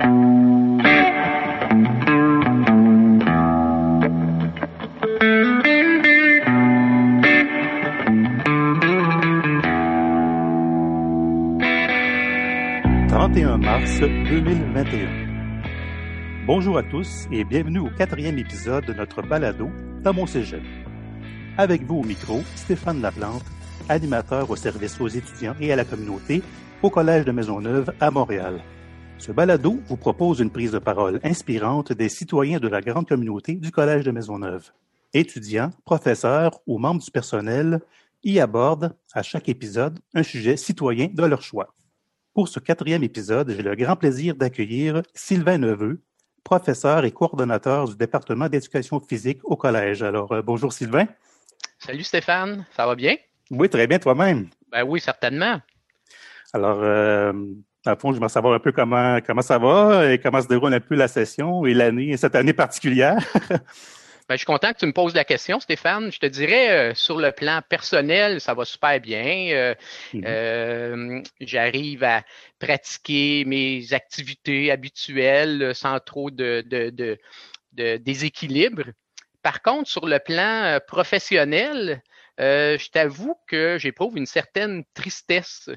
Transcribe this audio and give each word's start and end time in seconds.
31 0.00 0.08
mars 13.58 14.00
2021. 14.00 16.46
Bonjour 16.46 16.78
à 16.78 16.82
tous 16.82 17.28
et 17.30 17.44
bienvenue 17.44 17.80
au 17.80 17.90
quatrième 17.90 18.38
épisode 18.38 18.86
de 18.86 18.94
notre 18.94 19.20
balado 19.20 19.68
dans 20.02 20.14
mon 20.14 20.24
cégep. 20.24 20.62
Avec 21.58 21.82
vous 21.82 21.96
au 21.96 22.04
micro, 22.04 22.40
Stéphane 22.56 23.02
Laplante, 23.02 23.44
animateur 23.90 24.48
au 24.48 24.56
service 24.56 24.98
aux 24.98 25.08
étudiants 25.08 25.56
et 25.60 25.74
à 25.74 25.76
la 25.76 25.84
communauté 25.84 26.42
au 26.80 26.88
Collège 26.88 27.26
de 27.26 27.32
Maisonneuve 27.32 27.92
à 28.00 28.10
Montréal. 28.10 28.62
Ce 29.20 29.32
balado 29.32 29.78
vous 29.86 29.98
propose 29.98 30.40
une 30.40 30.50
prise 30.50 30.72
de 30.72 30.78
parole 30.78 31.20
inspirante 31.22 31.92
des 31.92 32.08
citoyens 32.08 32.58
de 32.58 32.68
la 32.68 32.80
grande 32.80 33.06
communauté 33.06 33.52
du 33.54 33.70
Collège 33.70 34.02
de 34.02 34.10
Maisonneuve. 34.10 34.70
Étudiants, 35.12 35.70
professeurs 35.84 36.58
ou 36.66 36.78
membres 36.78 37.02
du 37.02 37.10
personnel 37.10 37.80
y 38.24 38.40
abordent 38.40 38.96
à 39.12 39.22
chaque 39.22 39.50
épisode 39.50 39.98
un 40.14 40.22
sujet 40.22 40.56
citoyen 40.56 41.08
de 41.12 41.22
leur 41.22 41.42
choix. 41.42 41.74
Pour 42.32 42.48
ce 42.48 42.60
quatrième 42.60 43.02
épisode, 43.02 43.50
j'ai 43.50 43.62
le 43.62 43.76
grand 43.76 43.94
plaisir 43.94 44.34
d'accueillir 44.36 45.02
Sylvain 45.12 45.58
Neveu, 45.58 46.00
professeur 46.42 47.04
et 47.04 47.12
coordonnateur 47.12 47.88
du 47.88 47.96
département 47.96 48.48
d'éducation 48.48 49.00
physique 49.00 49.40
au 49.44 49.54
collège. 49.54 50.02
Alors, 50.02 50.32
euh, 50.32 50.40
bonjour 50.40 50.72
Sylvain. 50.72 51.06
Salut 51.78 52.04
Stéphane, 52.04 52.64
ça 52.74 52.86
va 52.86 52.94
bien? 52.94 53.16
Oui, 53.50 53.68
très 53.68 53.86
bien, 53.86 53.98
toi-même? 53.98 54.48
Ben 54.72 54.82
oui, 54.82 54.98
certainement. 54.98 55.60
Alors, 56.54 56.78
euh, 56.80 57.32
à 57.86 57.96
fond, 57.96 58.12
je 58.12 58.20
veux 58.20 58.28
savoir 58.28 58.54
un 58.54 58.58
peu 58.58 58.72
comment, 58.72 59.20
comment 59.26 59.42
ça 59.42 59.58
va 59.58 60.12
et 60.12 60.18
comment 60.18 60.42
se 60.42 60.48
déroule 60.48 60.74
un 60.74 60.80
peu 60.80 60.94
la 60.94 61.08
session 61.08 61.64
et 61.66 61.74
l'année, 61.74 62.16
cette 62.16 62.34
année 62.34 62.52
particulière. 62.52 63.18
Ben, 64.30 64.36
je 64.36 64.42
suis 64.42 64.46
content 64.46 64.72
que 64.72 64.78
tu 64.78 64.86
me 64.86 64.92
poses 64.92 65.12
la 65.12 65.24
question, 65.24 65.58
Stéphane. 65.58 66.12
Je 66.12 66.20
te 66.20 66.26
dirais, 66.26 66.70
euh, 66.70 66.94
sur 66.94 67.18
le 67.18 67.32
plan 67.32 67.62
personnel, 67.68 68.40
ça 68.40 68.54
va 68.54 68.64
super 68.64 69.00
bien. 69.00 69.48
Euh, 69.50 69.74
mm-hmm. 70.14 70.24
euh, 70.24 71.22
j'arrive 71.40 72.04
à 72.04 72.22
pratiquer 72.60 73.44
mes 73.44 73.92
activités 73.92 74.70
habituelles 74.70 75.74
sans 75.74 75.98
trop 75.98 76.30
de, 76.30 76.62
de, 76.64 77.18
déséquilibre. 77.96 78.84
Par 79.42 79.62
contre, 79.62 79.90
sur 79.90 80.06
le 80.06 80.20
plan 80.20 80.78
professionnel, 80.86 82.00
je 82.38 82.90
t'avoue 82.90 83.34
que 83.48 83.78
j'éprouve 83.80 84.16
une 84.16 84.26
certaine 84.26 84.84
tristesse 84.94 85.70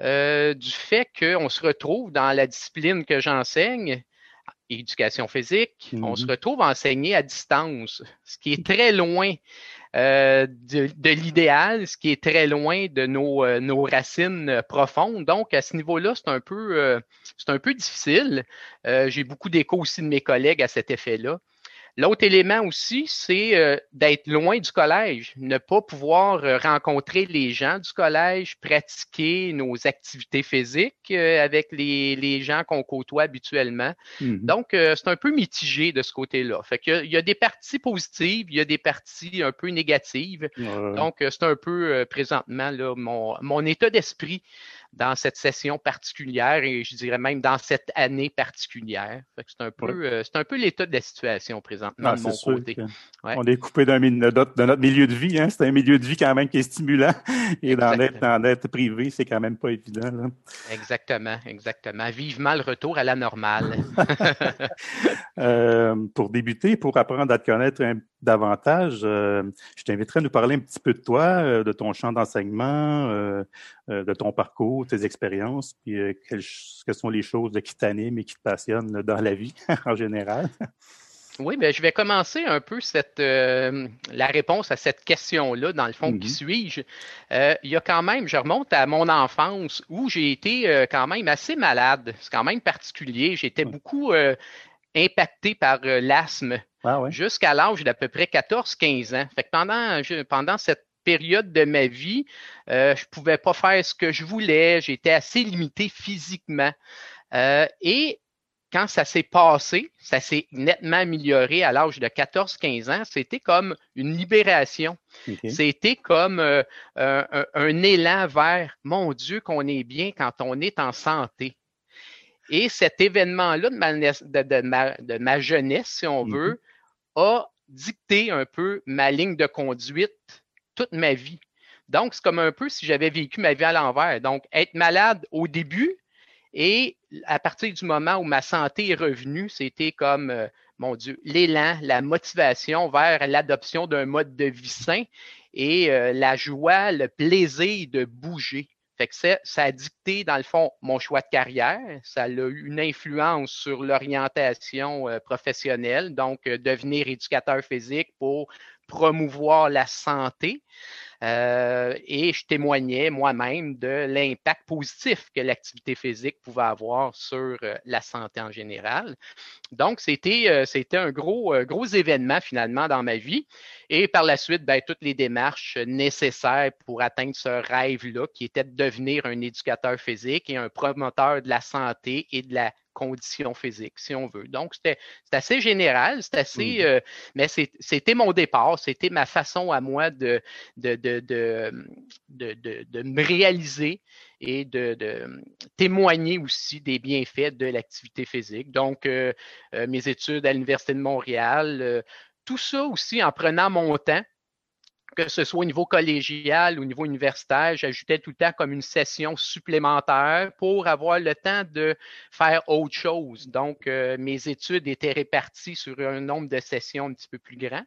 du 0.00 0.70
fait 0.70 1.08
qu'on 1.18 1.48
se 1.48 1.60
retrouve 1.62 2.10
dans 2.10 2.34
la 2.34 2.46
discipline 2.46 3.04
que 3.04 3.20
j'enseigne 3.20 4.02
éducation 4.70 5.28
physique, 5.28 5.90
on 5.94 6.14
se 6.14 6.24
mm-hmm. 6.24 6.30
retrouve 6.30 6.60
enseigné 6.60 7.14
à 7.14 7.22
distance, 7.22 8.02
ce 8.24 8.38
qui 8.38 8.52
est 8.52 8.64
très 8.64 8.92
loin 8.92 9.34
euh, 9.96 10.46
de, 10.48 11.10
l'idéal, 11.10 11.86
ce 11.86 11.96
qui 11.96 12.12
est 12.12 12.22
très 12.22 12.46
loin 12.46 12.86
de 12.86 13.06
nos, 13.06 13.44
euh, 13.44 13.58
nos 13.58 13.82
racines 13.82 14.62
profondes. 14.68 15.24
Donc, 15.24 15.52
à 15.52 15.62
ce 15.62 15.76
niveau-là, 15.76 16.14
c'est 16.14 16.28
un 16.28 16.40
peu, 16.40 16.78
euh, 16.78 17.00
c'est 17.36 17.50
un 17.50 17.58
peu 17.58 17.74
difficile. 17.74 18.44
J'ai 18.84 19.24
beaucoup 19.24 19.48
d'échos 19.48 19.78
aussi 19.78 20.02
de 20.02 20.06
mes 20.06 20.20
collègues 20.20 20.62
à 20.62 20.68
cet 20.68 20.90
effet-là. 20.90 21.38
L'autre 21.96 22.24
élément 22.24 22.60
aussi, 22.64 23.04
c'est 23.06 23.56
euh, 23.56 23.76
d'être 23.92 24.26
loin 24.26 24.58
du 24.58 24.72
collège, 24.72 25.32
ne 25.36 25.58
pas 25.58 25.82
pouvoir 25.82 26.44
euh, 26.44 26.58
rencontrer 26.58 27.26
les 27.26 27.52
gens 27.52 27.78
du 27.78 27.92
collège, 27.92 28.56
pratiquer 28.60 29.52
nos 29.52 29.74
activités 29.86 30.42
physiques 30.42 31.10
euh, 31.10 31.44
avec 31.44 31.68
les, 31.72 32.40
gens 32.42 32.62
qu'on 32.66 32.82
côtoie 32.82 33.24
habituellement. 33.24 33.92
Mm-hmm. 34.20 34.44
Donc, 34.44 34.68
c'est 34.70 35.08
un 35.08 35.16
peu 35.16 35.30
mitigé 35.30 35.92
de 35.92 36.00
ce 36.02 36.12
côté-là. 36.12 36.62
Fait 36.62 36.78
qu'il 36.78 37.06
y, 37.06 37.16
a 37.16 37.22
des 37.22 37.34
parties 37.34 37.78
positives, 37.78 38.46
il 38.48 38.56
y 38.56 38.60
a 38.60 38.64
des 38.64 38.78
parties 38.78 39.42
un 39.42 39.52
peu 39.52 39.68
négatives. 39.68 40.48
Donc, 40.56 41.16
c'est 41.18 41.42
un 41.42 41.56
peu 41.56 42.06
présentement 42.08 42.70
là, 42.70 42.94
mon, 42.96 43.36
mon 43.42 43.66
état 43.66 43.90
d'esprit 43.90 44.42
dans 44.92 45.14
cette 45.14 45.36
session 45.36 45.78
particulière 45.78 46.64
et 46.64 46.82
je 46.84 46.96
dirais 46.96 47.18
même 47.18 47.40
dans 47.40 47.58
cette 47.58 47.90
année 47.94 48.28
particulière. 48.28 49.22
C'est 49.46 49.64
un 49.64 49.70
peu, 49.70 50.04
euh, 50.04 50.22
c'est 50.24 50.36
un 50.36 50.44
peu 50.44 50.56
l'état 50.56 50.86
de 50.86 50.92
la 50.92 51.00
situation 51.00 51.60
présentement 51.60 52.10
ah, 52.10 52.16
de 52.16 52.22
mon 52.22 52.36
côté. 52.36 52.76
On 53.22 53.44
est 53.44 53.56
coupé 53.56 53.84
d'un, 53.84 54.00
de, 54.00 54.18
notre, 54.18 54.80
milieu 54.80 55.06
de 55.06 55.14
vie. 55.14 55.38
Hein? 55.38 55.48
C'est 55.48 55.66
un 55.66 55.72
milieu 55.72 55.98
de 55.98 56.04
vie 56.04 56.16
quand 56.16 56.34
même 56.34 56.48
qui 56.48 56.58
est 56.58 56.62
stimulant 56.62 57.14
et 57.62 57.76
d'en 57.76 58.44
être, 58.44 58.68
privé, 58.68 59.10
c'est 59.10 59.24
quand 59.24 59.40
même 59.40 59.56
pas 59.56 59.70
évident. 59.70 60.30
Exactement, 60.70 61.38
exactement. 61.46 62.10
Vivement 62.10 62.54
le 62.54 62.62
retour 62.62 62.98
à 62.98 63.04
la 63.04 63.16
normale. 63.16 63.76
Euh, 65.38 65.94
pour 66.14 66.28
débuter, 66.28 66.76
pour 66.76 66.96
apprendre 66.98 67.32
à 67.32 67.38
te 67.38 67.46
connaître 67.46 67.82
davantage, 68.22 69.00
euh, 69.04 69.42
je 69.76 69.84
t'inviterai 69.84 70.20
à 70.20 70.22
nous 70.22 70.30
parler 70.30 70.56
un 70.56 70.60
petit 70.60 70.80
peu 70.80 70.92
de 70.92 71.00
toi, 71.00 71.62
de 71.62 71.72
ton 71.72 71.92
champ 71.92 72.12
d'enseignement, 72.12 73.08
de 73.88 74.14
ton 74.14 74.32
parcours 74.32 74.50
tes 74.86 75.04
expériences, 75.04 75.74
puis 75.82 75.98
euh, 75.98 76.12
quelles, 76.28 76.42
sont 76.42 77.08
les 77.08 77.22
choses 77.22 77.52
qui 77.64 77.74
t'animent 77.74 78.18
et 78.18 78.24
qui 78.24 78.34
te 78.34 78.42
passionnent 78.42 79.02
dans 79.02 79.20
la 79.20 79.34
vie 79.34 79.54
en 79.86 79.94
général? 79.94 80.48
Oui, 81.38 81.56
bien, 81.56 81.70
je 81.70 81.80
vais 81.80 81.92
commencer 81.92 82.44
un 82.44 82.60
peu 82.60 82.80
cette, 82.80 83.18
euh, 83.18 83.88
la 84.12 84.26
réponse 84.26 84.70
à 84.70 84.76
cette 84.76 85.04
question-là, 85.04 85.72
dans 85.72 85.86
le 85.86 85.94
fond, 85.94 86.12
qui 86.12 86.28
mm-hmm. 86.28 86.36
suis-je? 86.36 86.80
Euh, 87.32 87.54
il 87.62 87.70
y 87.70 87.76
a 87.76 87.80
quand 87.80 88.02
même, 88.02 88.28
je 88.28 88.36
remonte 88.36 88.72
à 88.72 88.84
mon 88.86 89.08
enfance 89.08 89.82
où 89.88 90.10
j'ai 90.10 90.32
été 90.32 90.86
quand 90.90 91.06
même 91.06 91.28
assez 91.28 91.56
malade. 91.56 92.14
C'est 92.20 92.30
quand 92.30 92.44
même 92.44 92.60
particulier. 92.60 93.36
J'étais 93.36 93.64
beaucoup 93.64 94.12
impacté 94.94 95.54
par 95.54 95.78
l'asthme 95.82 96.60
ah 96.84 97.02
jusqu'à 97.10 97.54
l'âge 97.54 97.84
d'à 97.84 97.94
peu 97.94 98.08
près 98.08 98.24
14-15 98.24 99.14
ans. 99.14 99.28
Fait 99.34 99.44
que 99.44 99.50
pendant, 99.50 100.00
pendant 100.28 100.58
cette 100.58 100.84
période 101.04 101.52
de 101.52 101.64
ma 101.64 101.86
vie, 101.86 102.24
euh, 102.68 102.94
je 102.96 103.02
ne 103.02 103.08
pouvais 103.10 103.38
pas 103.38 103.52
faire 103.52 103.84
ce 103.84 103.94
que 103.94 104.12
je 104.12 104.24
voulais, 104.24 104.80
j'étais 104.80 105.10
assez 105.10 105.42
limité 105.42 105.88
physiquement. 105.88 106.72
Euh, 107.34 107.66
et 107.80 108.20
quand 108.72 108.86
ça 108.86 109.04
s'est 109.04 109.24
passé, 109.24 109.90
ça 109.98 110.20
s'est 110.20 110.46
nettement 110.52 110.98
amélioré 110.98 111.64
à 111.64 111.72
l'âge 111.72 111.98
de 111.98 112.06
14-15 112.06 112.90
ans, 112.90 113.02
c'était 113.04 113.40
comme 113.40 113.74
une 113.96 114.16
libération. 114.16 114.96
C'était 115.48 115.96
comme 115.96 116.38
euh, 116.38 116.62
un, 116.96 117.82
élan 117.82 118.28
vers, 118.28 118.76
mon 118.84 119.12
Dieu, 119.12 119.40
qu'on 119.40 119.66
est 119.66 119.82
bien 119.82 120.12
quand 120.16 120.32
on 120.40 120.60
est 120.60 120.78
en 120.78 120.92
santé. 120.92 121.56
Et 122.48 122.68
cet 122.68 123.00
événement-là 123.00 123.70
de 123.70 123.76
ma, 123.76 123.92
de, 123.92 125.18
ma, 125.18 125.40
jeunesse, 125.40 125.88
si 125.88 126.06
on 126.06 126.24
mm-hmm. 126.24 126.32
veut, 126.32 126.60
a 127.14 127.46
dicté 127.68 128.30
un 128.30 128.44
peu 128.44 128.82
ma 128.86 129.10
ligne 129.10 129.36
de 129.36 129.46
conduite 129.46 130.44
toute 130.74 130.92
ma 130.92 131.14
vie. 131.14 131.40
Donc, 131.88 132.14
c'est 132.14 132.22
comme 132.22 132.38
un 132.38 132.52
peu 132.52 132.68
si 132.68 132.86
j'avais 132.86 133.10
vécu 133.10 133.40
ma 133.40 133.54
vie 133.54 133.64
à 133.64 133.72
l'envers. 133.72 134.20
Donc, 134.20 134.44
être 134.52 134.74
malade 134.74 135.26
au 135.30 135.48
début 135.48 135.96
et 136.52 136.96
à 137.24 137.38
partir 137.38 137.72
du 137.72 137.84
moment 137.84 138.16
où 138.16 138.24
ma 138.24 138.42
santé 138.42 138.90
est 138.90 138.94
revenue, 138.94 139.48
c'était 139.48 139.92
comme, 139.92 140.30
euh, 140.30 140.48
mon 140.78 140.96
Dieu, 140.96 141.20
l'élan, 141.24 141.78
la 141.82 142.00
motivation 142.02 142.88
vers 142.88 143.26
l'adoption 143.26 143.86
d'un 143.86 144.06
mode 144.06 144.34
de 144.34 144.46
vie 144.46 144.68
sain 144.68 145.04
et 145.52 145.90
euh, 145.90 146.12
la 146.12 146.36
joie, 146.36 146.90
le 146.92 147.08
plaisir 147.08 147.86
de 147.90 148.04
bouger. 148.04 148.68
Fait 149.00 149.38
ça, 149.44 149.62
a 149.62 149.72
dicté, 149.72 150.24
dans 150.24 150.36
le 150.36 150.42
fond, 150.42 150.72
mon 150.82 150.98
choix 150.98 151.22
de 151.22 151.28
carrière. 151.32 151.80
Ça 152.02 152.24
a 152.24 152.28
eu 152.28 152.66
une 152.66 152.78
influence 152.78 153.50
sur 153.50 153.82
l'orientation 153.82 155.08
euh, 155.08 155.18
professionnelle, 155.20 156.14
donc 156.14 156.42
devenir 156.44 157.08
éducateur 157.08 157.62
physique 157.64 158.08
pour 158.18 158.52
promouvoir 158.90 159.70
la 159.70 159.86
santé. 159.86 160.62
Euh, 161.22 161.94
et 162.06 162.32
je 162.32 162.46
témoignais 162.46 163.10
moi-même 163.10 163.76
de 163.76 164.06
l'impact 164.08 164.66
positif 164.66 165.28
que 165.36 165.42
l'activité 165.42 165.94
physique 165.94 166.40
pouvait 166.40 166.62
avoir 166.62 167.14
sur 167.14 167.58
euh, 167.62 167.76
la 167.84 168.00
santé 168.00 168.40
en 168.40 168.50
général. 168.50 169.16
Donc, 169.70 170.00
c'était, 170.00 170.48
euh, 170.48 170.64
c'était 170.64 170.96
un 170.96 171.10
gros, 171.10 171.54
gros 171.66 171.84
événement 171.84 172.40
finalement 172.40 172.88
dans 172.88 173.02
ma 173.02 173.16
vie. 173.16 173.46
Et 173.90 174.08
par 174.08 174.22
la 174.22 174.38
suite, 174.38 174.64
ben, 174.64 174.80
toutes 174.86 175.02
les 175.02 175.12
démarches 175.12 175.76
nécessaires 175.86 176.72
pour 176.86 177.02
atteindre 177.02 177.36
ce 177.36 177.66
rêve-là, 177.70 178.26
qui 178.32 178.44
était 178.44 178.64
de 178.64 178.74
devenir 178.74 179.26
un 179.26 179.42
éducateur 179.42 180.00
physique 180.00 180.48
et 180.48 180.56
un 180.56 180.70
promoteur 180.70 181.42
de 181.42 181.48
la 181.50 181.60
santé 181.60 182.28
et 182.32 182.40
de 182.40 182.54
la 182.54 182.72
conditions 182.92 183.54
physiques, 183.54 183.98
si 183.98 184.14
on 184.14 184.28
veut. 184.28 184.48
Donc, 184.48 184.74
c'était 184.74 184.98
assez 185.32 185.60
général, 185.60 186.22
c'est 186.22 186.36
assez, 186.36 186.78
mmh. 186.78 186.86
euh, 186.86 187.00
mais 187.34 187.46
c'était 187.48 188.14
mon 188.14 188.32
départ, 188.32 188.78
c'était 188.78 189.10
ma 189.10 189.26
façon 189.26 189.72
à 189.72 189.80
moi 189.80 190.10
de, 190.10 190.42
de, 190.76 190.96
de, 190.96 191.20
de, 192.28 193.02
me 193.02 193.22
réaliser 193.22 194.02
et 194.40 194.64
de, 194.64 194.96
témoigner 195.76 196.38
aussi 196.38 196.80
des 196.80 196.98
bienfaits 196.98 197.56
de 197.56 197.66
l'activité 197.66 198.24
physique. 198.24 198.70
Donc, 198.70 199.06
euh, 199.06 199.32
euh, 199.74 199.86
mes 199.86 200.08
études 200.08 200.46
à 200.46 200.52
l'Université 200.52 200.94
de 200.94 201.00
Montréal, 201.00 202.04
tout 202.44 202.58
ça 202.58 202.84
aussi 202.84 203.22
en 203.22 203.32
prenant 203.32 203.70
mon 203.70 203.96
temps 203.98 204.22
que 205.16 205.28
ce 205.28 205.44
soit 205.44 205.60
au 205.60 205.64
niveau 205.64 205.86
collégial 205.86 206.78
ou 206.78 206.82
au 206.82 206.84
niveau 206.84 207.04
universitaire, 207.04 207.76
j'ajoutais 207.76 208.18
tout 208.18 208.30
le 208.30 208.36
temps 208.36 208.52
comme 208.52 208.72
une 208.72 208.82
session 208.82 209.36
supplémentaire 209.36 210.52
pour 210.58 210.86
avoir 210.86 211.18
le 211.18 211.34
temps 211.34 211.62
de 211.70 211.96
faire 212.30 212.62
autre 212.68 212.94
chose. 212.94 213.48
Donc, 213.48 213.86
euh, 213.86 214.16
mes 214.18 214.48
études 214.48 214.86
étaient 214.88 215.12
réparties 215.12 215.76
sur 215.76 215.98
un 216.00 216.20
nombre 216.20 216.48
de 216.48 216.60
sessions 216.60 217.06
un 217.06 217.14
petit 217.14 217.28
peu 217.28 217.38
plus 217.38 217.56
grand. 217.56 217.84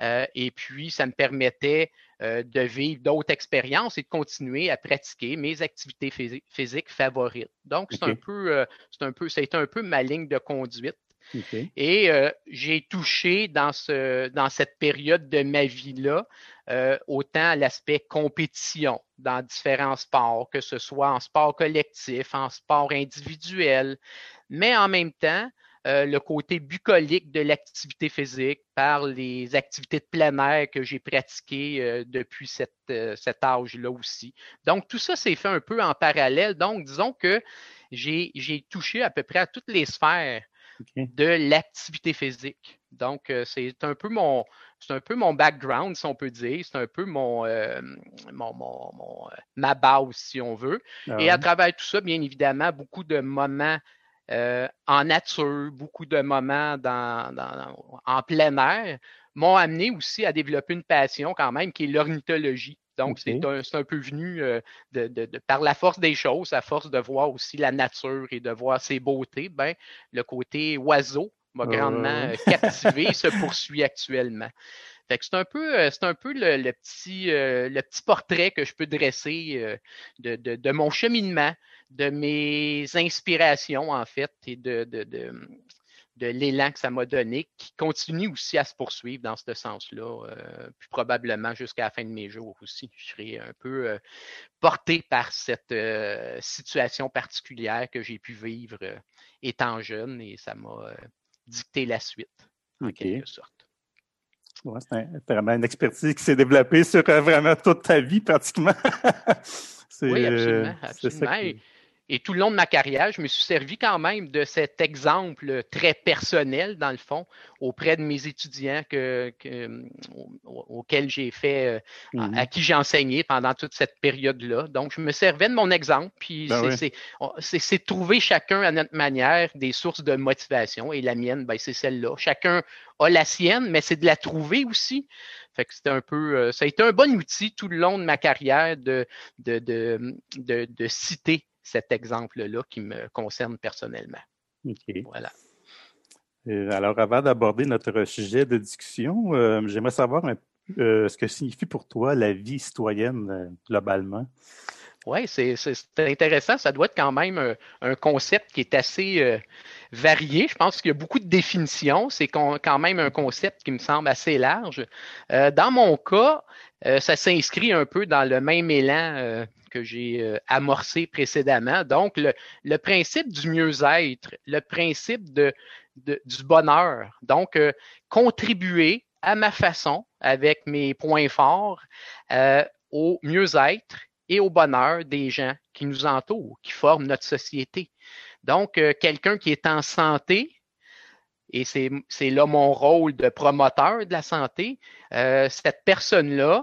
Euh, 0.00 0.26
et 0.34 0.50
puis, 0.50 0.90
ça 0.90 1.06
me 1.06 1.12
permettait 1.12 1.90
euh, 2.22 2.42
de 2.44 2.60
vivre 2.60 3.02
d'autres 3.02 3.32
expériences 3.32 3.98
et 3.98 4.02
de 4.02 4.08
continuer 4.08 4.70
à 4.70 4.76
pratiquer 4.76 5.36
mes 5.36 5.60
activités 5.62 6.12
physiques 6.48 6.90
favorites. 6.90 7.50
Donc, 7.64 7.90
c'est 7.92 8.04
un 8.04 8.14
peu, 8.14 8.64
c'est 8.90 9.04
un 9.04 9.12
peu, 9.12 9.28
ça 9.28 9.40
a 9.40 9.44
été 9.44 9.56
un 9.56 9.66
peu 9.66 9.82
ma 9.82 10.02
ligne 10.02 10.28
de 10.28 10.38
conduite. 10.38 10.96
Et 11.76 12.10
euh, 12.10 12.30
j'ai 12.46 12.86
touché 12.88 13.48
dans, 13.48 13.72
ce, 13.72 14.28
dans 14.28 14.48
cette 14.48 14.78
période 14.78 15.28
de 15.28 15.42
ma 15.42 15.64
vie-là 15.66 16.26
euh, 16.70 16.98
autant 17.06 17.54
l'aspect 17.54 18.00
compétition 18.00 19.00
dans 19.18 19.42
différents 19.42 19.96
sports, 19.96 20.48
que 20.50 20.60
ce 20.60 20.78
soit 20.78 21.10
en 21.10 21.20
sport 21.20 21.54
collectif, 21.56 22.34
en 22.34 22.50
sport 22.50 22.92
individuel, 22.92 23.98
mais 24.48 24.76
en 24.76 24.88
même 24.88 25.12
temps, 25.12 25.50
euh, 25.86 26.04
le 26.04 26.20
côté 26.20 26.60
bucolique 26.60 27.30
de 27.30 27.40
l'activité 27.40 28.08
physique 28.08 28.60
par 28.74 29.06
les 29.06 29.54
activités 29.54 30.00
de 30.00 30.06
plein 30.10 30.36
air 30.38 30.66
que 30.70 30.82
j'ai 30.82 30.98
pratiquées 30.98 32.04
depuis 32.06 32.46
cette, 32.46 32.72
cet 33.16 33.42
âge-là 33.44 33.90
aussi. 33.90 34.34
Donc, 34.64 34.88
tout 34.88 34.98
ça 34.98 35.16
s'est 35.16 35.36
fait 35.36 35.48
un 35.48 35.60
peu 35.60 35.82
en 35.82 35.94
parallèle. 35.94 36.54
Donc, 36.54 36.84
disons 36.84 37.12
que 37.12 37.40
j'ai 37.92 38.66
touché 38.68 39.02
à 39.02 39.10
peu 39.10 39.22
près 39.22 39.38
à 39.38 39.46
toutes 39.46 39.68
les 39.68 39.86
sphères 39.86 40.42
de 40.96 41.24
l'activité 41.48 42.12
physique. 42.12 42.80
Donc, 42.92 43.30
euh, 43.30 43.44
c'est 43.44 43.84
un 43.84 43.94
peu 43.94 44.08
mon 44.08 44.44
c'est 44.80 44.92
un 44.92 45.00
peu 45.00 45.14
mon 45.14 45.34
background, 45.34 45.96
si 45.96 46.06
on 46.06 46.14
peut 46.14 46.30
dire. 46.30 46.64
C'est 46.64 46.78
un 46.78 46.86
peu 46.86 47.04
mon, 47.04 47.44
euh, 47.44 47.80
mon, 48.32 48.54
mon, 48.54 49.28
euh, 49.32 49.36
ma 49.56 49.74
base, 49.74 50.14
si 50.16 50.40
on 50.40 50.54
veut. 50.54 50.80
Ah 51.10 51.16
Et 51.18 51.30
à 51.30 51.38
travers 51.38 51.74
tout 51.74 51.84
ça, 51.84 52.00
bien 52.00 52.20
évidemment, 52.22 52.70
beaucoup 52.72 53.04
de 53.04 53.20
moments 53.20 53.78
en 54.30 55.04
nature, 55.04 55.70
beaucoup 55.72 56.04
de 56.04 56.20
moments 56.20 56.76
dans, 56.76 57.34
dans, 57.34 57.74
en 58.04 58.22
plein 58.22 58.56
air 58.58 58.98
m'ont 59.34 59.56
amené 59.56 59.90
aussi 59.90 60.26
à 60.26 60.32
développer 60.32 60.74
une 60.74 60.82
passion 60.84 61.32
quand 61.34 61.52
même 61.52 61.72
qui 61.72 61.84
est 61.84 61.86
l'ornithologie. 61.88 62.78
Donc, 62.98 63.20
c'est 63.20 63.40
un, 63.76 63.84
peu 63.84 63.96
venu 63.96 64.42
euh, 64.42 64.60
de, 64.92 65.26
par 65.46 65.60
la 65.60 65.74
force 65.74 66.00
des 66.00 66.16
choses, 66.16 66.52
à 66.52 66.60
force 66.60 66.90
de 66.90 66.98
voir 66.98 67.30
aussi 67.30 67.56
la 67.56 67.70
nature 67.70 68.26
et 68.32 68.40
de 68.40 68.50
voir 68.50 68.80
ses 68.80 68.98
beautés, 68.98 69.48
ben, 69.48 69.74
le 70.12 70.24
côté 70.24 70.76
oiseau 70.76 71.32
m'a 71.54 71.66
grandement 71.66 72.08
euh, 72.08 72.34
captivé 72.44 73.04
et 73.04 73.14
se 73.14 73.28
poursuit 73.40 73.84
actuellement. 73.84 74.48
c'est 75.08 75.34
un 75.34 75.44
peu, 75.44 75.78
euh, 75.78 75.90
c'est 75.92 76.04
un 76.04 76.14
peu 76.14 76.32
le, 76.34 76.72
petit, 76.72 77.26
le 77.26 77.80
petit 77.80 78.02
portrait 78.02 78.50
que 78.50 78.64
je 78.64 78.74
peux 78.74 78.86
dresser 78.86 79.78
de, 80.18 80.34
de, 80.34 80.72
mon 80.72 80.90
cheminement, 80.90 81.54
de 81.90 82.10
mes 82.10 82.84
inspirations, 82.94 83.92
en 83.92 84.04
fait, 84.06 84.32
et 84.46 84.56
de, 84.56 84.82
de 84.82 85.32
l'élan 86.26 86.70
que 86.72 86.78
ça 86.78 86.90
m'a 86.90 87.06
donné, 87.06 87.48
qui 87.56 87.72
continue 87.76 88.28
aussi 88.28 88.58
à 88.58 88.64
se 88.64 88.74
poursuivre 88.74 89.22
dans 89.22 89.36
ce 89.36 89.54
sens-là, 89.54 90.26
euh, 90.26 90.70
puis 90.78 90.88
probablement 90.88 91.54
jusqu'à 91.54 91.84
la 91.84 91.90
fin 91.90 92.04
de 92.04 92.10
mes 92.10 92.28
jours 92.28 92.56
aussi. 92.62 92.90
Je 92.96 93.08
serai 93.08 93.38
un 93.38 93.52
peu 93.58 93.88
euh, 93.88 93.98
porté 94.60 95.02
par 95.08 95.32
cette 95.32 95.72
euh, 95.72 96.38
situation 96.40 97.08
particulière 97.08 97.88
que 97.90 98.02
j'ai 98.02 98.18
pu 98.18 98.32
vivre 98.32 98.78
étant 99.42 99.80
jeune 99.80 100.20
et 100.20 100.36
ça 100.36 100.54
m'a 100.54 100.94
dicté 101.46 101.86
la 101.86 102.00
suite, 102.00 102.48
en 102.80 102.90
quelque 102.90 103.28
sorte. 103.28 103.68
c'est 104.80 105.06
vraiment 105.28 105.52
une 105.52 105.64
expertise 105.64 106.14
qui 106.14 106.22
s'est 106.22 106.36
développée 106.36 106.84
sur 106.84 107.02
vraiment 107.02 107.56
toute 107.56 107.82
ta 107.82 108.00
vie 108.00 108.20
pratiquement. 108.20 108.74
oui, 110.02 110.26
absolument. 110.26 110.76
absolument. 110.82 111.60
Et 112.10 112.20
tout 112.20 112.32
le 112.32 112.40
long 112.40 112.50
de 112.50 112.56
ma 112.56 112.66
carrière, 112.66 113.12
je 113.12 113.20
me 113.20 113.26
suis 113.26 113.44
servi 113.44 113.76
quand 113.76 113.98
même 113.98 114.30
de 114.30 114.44
cet 114.44 114.80
exemple 114.80 115.62
très 115.70 115.92
personnel, 115.92 116.78
dans 116.78 116.90
le 116.90 116.96
fond, 116.96 117.26
auprès 117.60 117.96
de 117.96 118.02
mes 118.02 118.26
étudiants 118.26 118.82
que, 118.88 119.32
auxquels 120.44 121.10
j'ai 121.10 121.30
fait, 121.30 121.66
euh, 121.66 122.20
à, 122.20 122.28
mhm. 122.28 122.46
qui 122.46 122.62
j'ai 122.62 122.74
enseigné 122.74 123.24
pendant 123.24 123.52
toute 123.52 123.74
cette 123.74 124.00
période-là. 124.00 124.68
Donc, 124.68 124.92
je 124.94 125.00
me 125.02 125.12
servais 125.12 125.48
de 125.48 125.54
mon 125.54 125.70
exemple, 125.70 126.14
puis 126.18 126.48
ben 126.48 126.74
c'est 127.38 127.84
trouver 127.84 128.20
chacun 128.20 128.62
à 128.62 128.72
notre 128.72 128.94
manière 128.94 129.50
des 129.54 129.72
sources 129.72 130.02
de 130.02 130.16
motivation. 130.16 130.92
Et 130.92 131.02
la 131.02 131.14
mienne, 131.14 131.44
ben, 131.44 131.58
c'est 131.58 131.72
celle-là. 131.72 132.16
Chacun 132.16 132.62
a 132.98 133.10
la 133.10 133.24
sienne, 133.24 133.70
mais 133.70 133.80
c'est 133.80 133.96
de 133.96 134.06
la 134.06 134.16
trouver 134.16 134.64
aussi. 134.64 135.06
Fait 135.54 135.64
que 135.64 135.74
c'était 135.74 135.90
un 135.90 136.00
peu, 136.00 136.36
euh, 136.36 136.52
ça 136.52 136.64
a 136.64 136.68
été 136.68 136.82
un 136.82 136.92
bon 136.92 137.12
outil 137.16 137.52
tout 137.52 137.68
le 137.68 137.76
long 137.76 137.98
de 137.98 138.04
ma 138.04 138.16
carrière 138.16 138.76
de, 138.76 139.06
de, 139.38 139.58
de, 139.58 140.16
de 140.36 140.86
citer 140.86 141.44
cet 141.68 141.92
exemple-là 141.92 142.62
qui 142.68 142.80
me 142.80 143.08
concerne 143.12 143.58
personnellement. 143.58 144.18
OK. 144.64 144.94
Voilà. 145.04 145.30
Euh, 146.48 146.70
alors, 146.72 146.98
avant 146.98 147.20
d'aborder 147.20 147.66
notre 147.66 148.04
sujet 148.04 148.46
de 148.46 148.56
discussion, 148.56 149.34
euh, 149.34 149.66
j'aimerais 149.66 149.90
savoir 149.90 150.24
euh, 150.78 151.08
ce 151.08 151.16
que 151.16 151.26
signifie 151.26 151.66
pour 151.66 151.86
toi 151.86 152.14
la 152.14 152.32
vie 152.32 152.58
citoyenne 152.58 153.54
globalement? 153.68 154.26
Oui, 155.08 155.26
c'est 155.26 155.56
intéressant. 155.98 156.58
Ça 156.58 156.72
doit 156.72 156.86
être 156.86 156.96
quand 156.96 157.12
même 157.12 157.56
un, 157.80 157.94
concept 157.94 158.52
qui 158.52 158.60
est 158.60 158.74
assez 158.74 159.40
varié. 159.92 160.48
Je 160.48 160.54
pense 160.54 160.80
qu'il 160.80 160.90
y 160.90 160.92
a 160.92 160.94
beaucoup 160.94 161.18
de 161.18 161.28
définitions. 161.28 162.10
C'est 162.10 162.28
quand 162.28 162.78
même 162.78 162.98
un 162.98 163.10
concept 163.10 163.62
qui 163.64 163.70
me 163.70 163.78
semble 163.78 164.08
assez 164.08 164.38
large. 164.38 164.86
dans 165.30 165.70
mon 165.70 165.96
cas, 165.96 166.42
ça 167.00 167.16
s'inscrit 167.16 167.72
un 167.72 167.86
peu 167.86 168.06
dans 168.06 168.28
le 168.28 168.40
même 168.40 168.70
élan 168.70 169.46
que 169.68 169.82
j'ai 169.82 170.22
euh, 170.22 170.38
amorcé 170.48 171.06
précédemment. 171.06 171.84
Donc, 171.84 172.14
le, 172.16 172.76
principe 172.78 173.32
du 173.32 173.50
mieux-être, 173.50 174.34
le 174.46 174.60
principe 174.60 175.32
de, 175.32 175.52
du 175.96 176.42
bonheur. 176.44 177.18
Donc, 177.22 177.56
euh, 177.56 177.72
contribuer 178.08 179.04
à 179.22 179.34
ma 179.34 179.50
façon, 179.50 180.06
avec 180.20 180.60
mes 180.66 180.94
points 180.94 181.28
forts, 181.28 181.82
euh, 182.32 182.64
au 182.90 183.18
mieux-être 183.22 183.98
et 184.28 184.40
au 184.40 184.50
bonheur 184.50 185.04
des 185.04 185.30
gens 185.30 185.54
qui 185.72 185.86
nous 185.86 186.06
entourent, 186.06 186.58
qui 186.62 186.72
forment 186.72 187.06
notre 187.06 187.24
société. 187.24 187.90
Donc, 188.44 188.80
quelqu'un 189.00 189.38
qui 189.38 189.50
est 189.50 189.66
en 189.66 189.82
santé, 189.82 190.54
et 191.52 191.64
c'est 191.64 192.30
là 192.30 192.46
mon 192.46 192.72
rôle 192.72 193.16
de 193.16 193.28
promoteur 193.28 194.06
de 194.06 194.12
la 194.12 194.22
santé, 194.22 194.78
cette 195.10 195.82
personne-là 195.84 196.62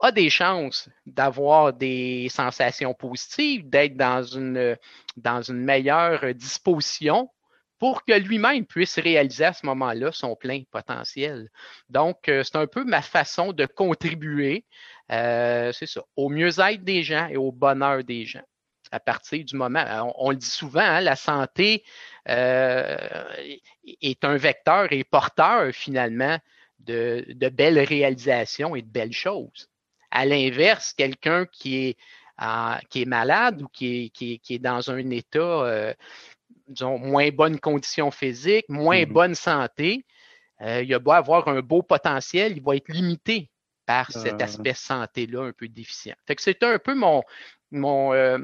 a 0.00 0.12
des 0.12 0.30
chances 0.30 0.88
d'avoir 1.06 1.72
des 1.72 2.28
sensations 2.30 2.94
positives, 2.94 3.68
d'être 3.68 3.96
dans 3.96 4.22
une, 4.22 4.76
dans 5.16 5.42
une 5.42 5.60
meilleure 5.64 6.34
disposition 6.34 7.30
pour 7.78 8.04
que 8.04 8.12
lui-même 8.12 8.66
puisse 8.66 8.98
réaliser 8.98 9.44
à 9.44 9.52
ce 9.52 9.64
moment-là 9.66 10.10
son 10.12 10.34
plein 10.36 10.62
potentiel. 10.70 11.48
Donc, 11.88 12.28
euh, 12.28 12.42
c'est 12.42 12.56
un 12.56 12.66
peu 12.66 12.84
ma 12.84 13.02
façon 13.02 13.52
de 13.52 13.66
contribuer, 13.66 14.66
euh, 15.10 15.72
c'est 15.72 15.86
ça, 15.86 16.02
au 16.16 16.28
mieux-être 16.28 16.84
des 16.84 17.02
gens 17.02 17.28
et 17.28 17.36
au 17.36 17.52
bonheur 17.52 18.04
des 18.04 18.24
gens. 18.24 18.44
À 18.90 19.00
partir 19.00 19.44
du 19.44 19.56
moment, 19.56 19.84
on, 20.16 20.30
le 20.30 20.36
dit 20.36 20.46
souvent, 20.46 20.80
hein, 20.80 21.00
la 21.00 21.16
santé 21.16 21.84
euh, 22.28 22.96
est 24.00 24.24
un 24.24 24.36
vecteur 24.36 24.90
et 24.92 25.04
porteur 25.04 25.72
finalement 25.74 26.38
de, 26.78 27.24
de 27.28 27.48
belles 27.48 27.80
réalisations 27.80 28.74
et 28.76 28.82
de 28.82 28.88
belles 28.88 29.12
choses. 29.12 29.68
À 30.10 30.24
l'inverse, 30.24 30.94
quelqu'un 30.94 31.44
qui 31.46 31.76
est, 31.76 31.96
qui 32.88 33.02
est 33.02 33.06
malade 33.06 33.62
ou 33.62 33.68
qui 33.68 34.04
est, 34.06 34.38
qui 34.38 34.40
est, 34.48 34.58
dans 34.58 34.90
un 34.90 35.10
état, 35.10 35.38
euh, 35.38 35.92
disons, 36.68 36.98
moins 36.98 37.28
bonne 37.30 37.58
condition 37.60 38.10
physique, 38.10 38.64
moins 38.68 39.04
mmh 39.04 39.12
bonne 39.12 39.34
santé, 39.34 40.04
euh, 40.60 40.82
il 40.82 40.96
va 40.96 41.16
avoir 41.16 41.48
un 41.48 41.60
beau 41.60 41.82
potentiel, 41.82 42.56
il 42.56 42.62
va 42.62 42.76
être 42.76 42.88
limité 42.88 43.50
par 43.88 44.12
cet 44.12 44.34
ah. 44.42 44.44
aspect 44.44 44.74
santé-là 44.74 45.44
un 45.44 45.52
peu 45.52 45.66
déficient. 45.66 46.14
Fait 46.26 46.36
que 46.36 46.42
c'est 46.42 46.62
un 46.62 46.78
peu 46.78 46.94
mon, 46.94 47.22
mon, 47.70 48.12
euh, 48.12 48.36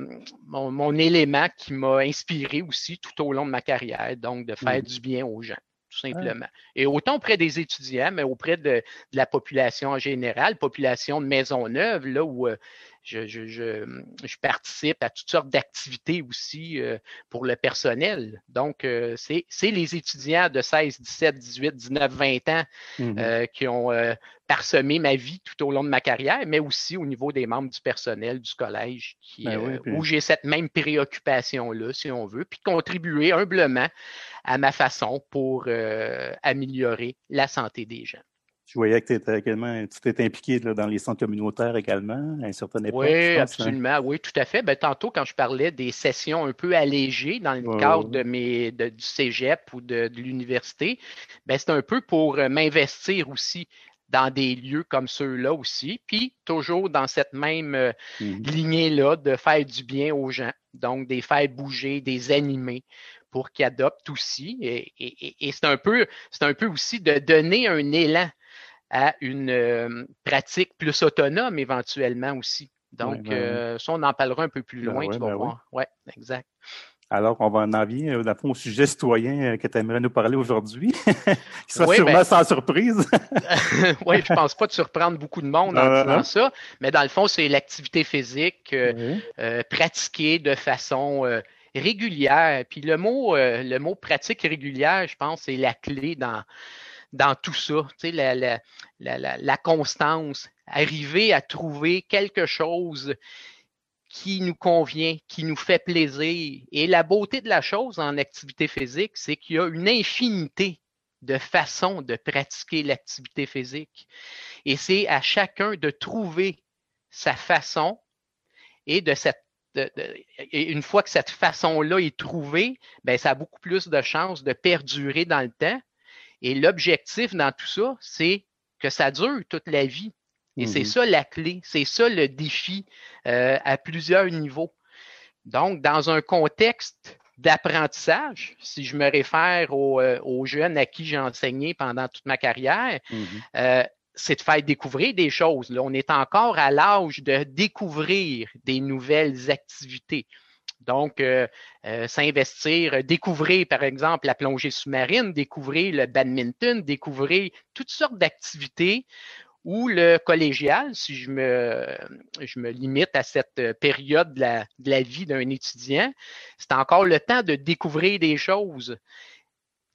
mon, 0.46 0.70
mon, 0.70 0.94
élément 0.94 1.48
qui 1.58 1.74
m'a 1.74 1.98
inspiré 1.98 2.62
aussi 2.62 2.98
tout 2.98 3.22
au 3.22 3.34
long 3.34 3.44
de 3.44 3.50
ma 3.50 3.60
carrière, 3.60 4.16
donc 4.16 4.46
de 4.46 4.54
faire 4.54 4.78
mmh 4.78 4.82
du 4.82 5.00
bien 5.00 5.26
aux 5.26 5.42
gens 5.42 5.60
tout 5.90 6.00
simplement. 6.00 6.46
Et 6.74 6.86
autant 6.86 7.16
auprès 7.16 7.36
des 7.36 7.60
étudiants, 7.60 8.10
mais 8.12 8.24
auprès 8.24 8.56
de, 8.56 8.82
la 9.12 9.26
population 9.26 9.90
en 9.90 9.98
général, 9.98 10.56
population 10.56 11.20
de 11.20 11.26
Maisonneuve, 11.26 12.06
là 12.06 12.24
où 12.24 12.48
euh, 12.48 12.56
je, 13.04 13.26
je, 13.26 13.46
je, 13.46 14.36
participe 14.40 15.02
à 15.02 15.10
toutes 15.10 15.30
sortes 15.30 15.50
d'activités 15.50 16.22
aussi 16.22 16.80
euh, 16.80 16.98
pour 17.28 17.44
le 17.44 17.54
personnel. 17.54 18.42
Donc, 18.48 18.84
euh, 18.84 19.14
c'est 19.16 19.44
les 19.62 19.94
étudiants 19.94 20.48
de 20.48 20.62
16, 20.62 21.00
17, 21.00 21.38
18, 21.38 21.76
19, 21.76 22.12
20 22.12 22.48
ans 22.48 22.64
mmh 22.98 23.14
qui 23.52 23.68
ont 23.68 23.90
parsemé 24.46 24.98
ma 24.98 25.16
vie 25.16 25.40
tout 25.40 25.66
au 25.66 25.70
long 25.70 25.84
de 25.84 25.88
ma 25.88 26.00
carrière, 26.00 26.40
mais 26.46 26.58
aussi 26.58 26.96
au 26.96 27.06
niveau 27.06 27.32
des 27.32 27.46
membres 27.46 27.70
du 27.70 27.80
personnel 27.80 28.40
du 28.40 28.54
collège, 28.54 29.16
qui, 29.20 29.44
ben 29.44 29.80
où 29.86 30.02
j'ai 30.02 30.20
cette 30.20 30.44
même 30.44 30.68
préoccupation-là, 30.68 31.92
si 31.92 32.10
on 32.10 32.26
veut, 32.26 32.44
puis 32.44 32.60
contribuer 32.64 33.32
humblement 33.32 33.88
à 34.44 34.58
ma 34.58 34.72
façon 34.72 35.22
pour 35.30 35.68
améliorer 36.42 37.16
la 37.28 37.48
santé 37.48 37.86
des 37.86 38.04
gens. 38.04 38.22
Je 38.66 38.78
voyais 38.78 39.00
que 39.00 39.12
tu 39.14 40.14
t'es 40.14 40.24
impliqué 40.24 40.58
dans 40.58 40.86
les 40.86 40.98
centres 40.98 41.20
communautaires 41.20 41.76
également 41.76 42.38
à 42.42 42.46
une 42.46 42.52
certaine 42.52 42.86
époque. 42.86 43.02
Oui, 43.02 43.36
absolument. 43.36 44.00
Oui, 44.02 44.18
tout 44.18 44.32
à 44.36 44.46
fait. 44.46 44.62
Ben, 44.62 44.74
tantôt, 44.74 45.10
quand 45.10 45.24
je 45.24 45.34
parlais 45.34 45.70
des 45.70 45.92
sessions 45.92 46.46
un 46.46 46.52
peu 46.52 46.74
allégées 46.74 47.40
dans 47.40 47.54
le 47.54 47.78
cadre 47.78 48.08
de 48.08 48.22
mes, 48.22 48.72
du 48.72 48.92
cégep 48.98 49.60
ou 49.74 49.80
de, 49.82 50.10
l'université, 50.16 50.98
ben, 51.44 51.58
c'est 51.58 51.70
un 51.70 51.82
peu 51.82 52.00
pour 52.00 52.38
euh, 52.38 52.48
m'investir 52.48 53.28
aussi 53.28 53.68
dans 54.08 54.32
des 54.32 54.54
lieux 54.54 54.84
comme 54.84 55.08
ceux-là 55.08 55.52
aussi, 55.52 56.00
puis 56.06 56.34
toujours 56.44 56.88
dans 56.88 57.06
cette 57.06 57.32
même 57.32 57.74
euh, 57.74 57.92
mmh 58.20 58.42
lignée-là 58.44 59.16
de 59.16 59.36
faire 59.36 59.64
du 59.64 59.82
bien 59.82 60.14
aux 60.14 60.30
gens, 60.30 60.52
donc 60.72 61.06
des 61.06 61.20
faire 61.20 61.48
bouger, 61.48 62.00
des 62.00 62.32
animer 62.32 62.84
pour 63.30 63.50
qu'ils 63.50 63.64
adoptent 63.64 64.10
aussi. 64.10 64.58
Et, 64.62 65.50
c'est 65.52 65.64
un 65.64 65.76
peu, 65.76 66.06
un 66.40 66.54
peu 66.54 66.66
aussi 66.66 67.00
de 67.00 67.18
donner 67.18 67.66
un 67.66 67.90
élan 67.90 68.30
à 68.90 69.14
une 69.20 69.50
euh, 69.50 70.04
pratique 70.24 70.72
plus 70.78 71.02
autonome 71.02 71.58
éventuellement 71.58 72.32
aussi. 72.32 72.70
Donc, 72.92 73.22
ben 73.22 73.32
euh, 73.32 73.78
ça, 73.78 73.92
on 73.92 74.02
en 74.02 74.12
parlera 74.12 74.44
un 74.44 74.48
peu 74.48 74.62
plus 74.62 74.82
ben 74.82 74.92
loin, 74.92 75.08
tu 75.08 75.18
vas 75.18 75.26
ben 75.26 75.34
voir. 75.34 75.66
Oui, 75.72 75.82
exact. 76.16 76.46
Alors, 77.10 77.36
on 77.40 77.50
va 77.50 77.60
en 77.60 77.86
venir, 77.86 78.22
au 78.44 78.54
sujet 78.54 78.86
citoyen 78.86 79.54
euh, 79.54 79.56
que 79.56 79.66
tu 79.66 79.78
aimerais 79.78 80.00
nous 80.00 80.10
parler 80.10 80.36
aujourd'hui, 80.36 80.92
qui 81.66 81.74
sera 81.74 81.92
sûrement 81.92 82.24
sans 82.24 82.44
surprise. 82.44 83.08
oui, 84.06 84.22
je 84.24 84.32
ne 84.32 84.36
pense 84.36 84.54
pas 84.54 84.66
de 84.66 84.72
surprendre 84.72 85.18
beaucoup 85.18 85.42
de 85.42 85.48
monde 85.48 85.76
en 85.76 86.02
disant 86.02 86.22
ça, 86.22 86.52
mais 86.80 86.90
dans 86.90 87.02
le 87.02 87.08
fond, 87.08 87.26
c'est 87.26 87.48
l'activité 87.48 88.04
physique 88.04 88.74
pratiquée 89.70 90.38
de 90.38 90.54
façon 90.54 91.24
régulière. 91.74 92.64
Puis 92.70 92.80
le 92.80 92.96
mot, 92.96 93.36
le 93.36 93.78
mot 93.78 93.96
pratique 93.96 94.42
régulière, 94.42 95.06
je 95.08 95.16
pense, 95.16 95.42
c'est 95.42 95.56
la 95.56 95.74
clé 95.74 96.14
dans, 96.14 96.42
dans 97.14 97.36
tout 97.36 97.54
ça, 97.54 97.86
la, 98.02 98.34
la, 98.34 98.58
la, 98.98 99.56
constance, 99.56 100.48
arriver 100.66 101.32
à 101.32 101.40
trouver 101.40 102.02
quelque 102.02 102.44
chose 102.44 103.14
qui 104.08 104.40
nous 104.40 104.54
convient, 104.54 105.16
qui 105.28 105.44
nous 105.44 105.56
fait 105.56 105.78
plaisir. 105.78 106.60
Et 106.72 106.86
la 106.86 107.02
beauté 107.02 107.40
de 107.40 107.48
la 107.48 107.60
chose 107.60 107.98
en 107.98 108.18
activité 108.18 108.68
physique, 108.68 109.12
c'est 109.14 109.36
qu'il 109.36 109.56
y 109.56 109.58
a 109.58 109.66
une 109.66 109.88
infinité 109.88 110.80
de 111.22 111.38
façons 111.38 112.02
de 112.02 112.16
pratiquer 112.16 112.82
l'activité 112.82 113.46
physique. 113.46 114.08
Et 114.64 114.76
c'est 114.76 115.08
à 115.08 115.22
chacun 115.22 115.74
de 115.76 115.90
trouver 115.90 116.62
sa 117.10 117.34
façon 117.34 117.98
et 118.86 119.02
une 120.52 120.82
fois 120.82 121.02
que 121.02 121.10
cette 121.10 121.30
façon-là 121.30 121.98
est 121.98 122.16
trouvée, 122.16 122.78
ben, 123.02 123.16
ça 123.16 123.30
a 123.30 123.34
beaucoup 123.34 123.60
plus 123.60 123.88
de 123.88 124.02
chances 124.02 124.44
de 124.44 124.52
perdurer 124.52 125.24
dans 125.24 125.40
le 125.40 125.50
temps 125.50 125.80
et 126.42 126.54
l'objectif 126.54 127.34
dans 127.34 127.52
tout 127.52 127.66
ça, 127.66 127.96
c'est 128.00 128.44
que 128.78 128.90
ça 128.90 129.10
dure 129.10 129.40
toute 129.48 129.66
la 129.66 129.86
vie. 129.86 130.12
Et 130.56 130.66
c'est 130.66 130.80
mhm. 130.80 130.84
ça 130.84 131.06
la 131.06 131.24
clé, 131.24 131.60
c'est 131.64 131.84
ça 131.84 132.08
le 132.08 132.28
défi 132.28 132.86
euh, 133.26 133.58
à 133.64 133.76
plusieurs 133.76 134.26
niveaux. 134.26 134.72
Donc, 135.44 135.82
dans 135.82 136.10
un 136.10 136.20
contexte 136.20 137.18
d'apprentissage, 137.38 138.56
si 138.60 138.84
je 138.84 138.96
me 138.96 139.10
réfère 139.10 139.72
euh, 139.72 140.20
aux, 140.22 140.46
jeunes 140.46 140.78
à 140.78 140.86
qui 140.86 141.04
j'ai 141.04 141.18
enseigné 141.18 141.74
pendant 141.74 142.06
toute 142.06 142.24
ma 142.24 142.36
carrière, 142.36 143.00
mhm. 143.10 143.26
euh, 143.56 143.84
c'est 144.14 144.36
de 144.36 144.42
faire 144.42 144.62
découvrir 144.62 145.12
des 145.12 145.30
choses. 145.30 145.70
Là, 145.70 145.82
on 145.82 145.92
est 145.92 146.10
encore 146.10 146.56
à 146.58 146.70
l'âge 146.70 147.18
de 147.18 147.42
découvrir 147.42 148.48
des 148.64 148.80
nouvelles 148.80 149.50
activités. 149.50 150.26
Donc, 150.86 151.20
euh, 151.20 151.46
euh, 151.86 152.06
s'investir, 152.08 153.02
découvrir, 153.04 153.66
par 153.68 153.82
exemple, 153.82 154.26
la 154.26 154.34
plongée 154.34 154.70
sous-marine, 154.70 155.32
découvrir 155.32 155.94
le 155.94 156.06
badminton, 156.06 156.82
découvrir 156.82 157.50
toutes 157.74 157.90
sortes 157.90 158.18
d'activités 158.18 159.06
ou 159.64 159.88
le 159.88 160.18
collégial, 160.18 160.94
si 160.94 161.14
je 161.14 161.30
me, 161.30 161.86
je 162.40 162.58
me 162.58 162.70
limite 162.70 163.10
à 163.14 163.22
cette 163.22 163.72
période 163.80 164.34
de 164.34 164.40
la, 164.40 164.66
de 164.78 164.90
la 164.90 165.00
vie 165.00 165.24
d'un 165.24 165.48
étudiant, 165.48 166.12
c'est 166.58 166.72
encore 166.72 167.06
le 167.06 167.18
temps 167.18 167.42
de 167.42 167.54
découvrir 167.54 168.18
des 168.18 168.36
choses 168.36 168.98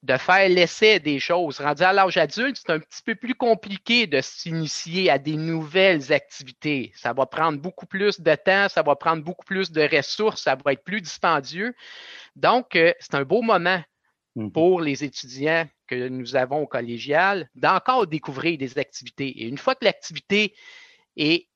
de 0.02 0.16
faire 0.18 0.48
l'essai 0.48 1.00
des 1.00 1.20
choses. 1.20 1.60
Rendu 1.60 1.84
à 1.84 1.92
l'âge 1.92 2.18
adulte, 2.18 2.58
c'est 2.58 2.72
un 2.72 2.80
petit 2.80 3.04
peu 3.04 3.16
plus 3.16 3.36
compliqué 3.36 4.08
de 4.08 4.22
s'initier 4.22 5.10
à 5.10 5.18
des 5.18 5.36
nouvelles 5.36 6.14
activités. 6.14 6.92
Ça 6.96 7.12
va 7.12 7.26
prendre 7.26 7.60
beaucoup 7.60 7.86
plus 7.86 8.22
de 8.22 8.36
temps, 8.36 8.70
ça 8.70 8.82
va 8.82 8.96
prendre 8.96 9.24
beaucoup 9.24 9.46
plus 9.46 9.72
de 9.72 9.82
ressources, 9.82 10.44
ça 10.44 10.56
va 10.56 10.74
être 10.74 10.84
plus 10.84 11.02
dispendieux. 11.02 11.74
Donc, 12.36 12.76
euh, 12.76 12.94
c'est 13.00 13.16
un 13.16 13.24
beau 13.24 13.42
moment 13.42 13.84
mmh. 14.36 14.52
pour 14.52 14.80
les 14.80 15.04
étudiants 15.04 15.68
que 15.88 16.08
nous 16.08 16.36
avons 16.38 16.62
au 16.62 16.68
collégial 16.68 17.50
d'encore 17.56 18.08
découvrir 18.08 18.58
des 18.58 18.78
activités. 18.78 19.28
Et 19.28 19.48
une 19.48 19.58
fois 19.58 19.76
que 19.76 19.84
l'activité 19.84 20.56
est 21.18 21.49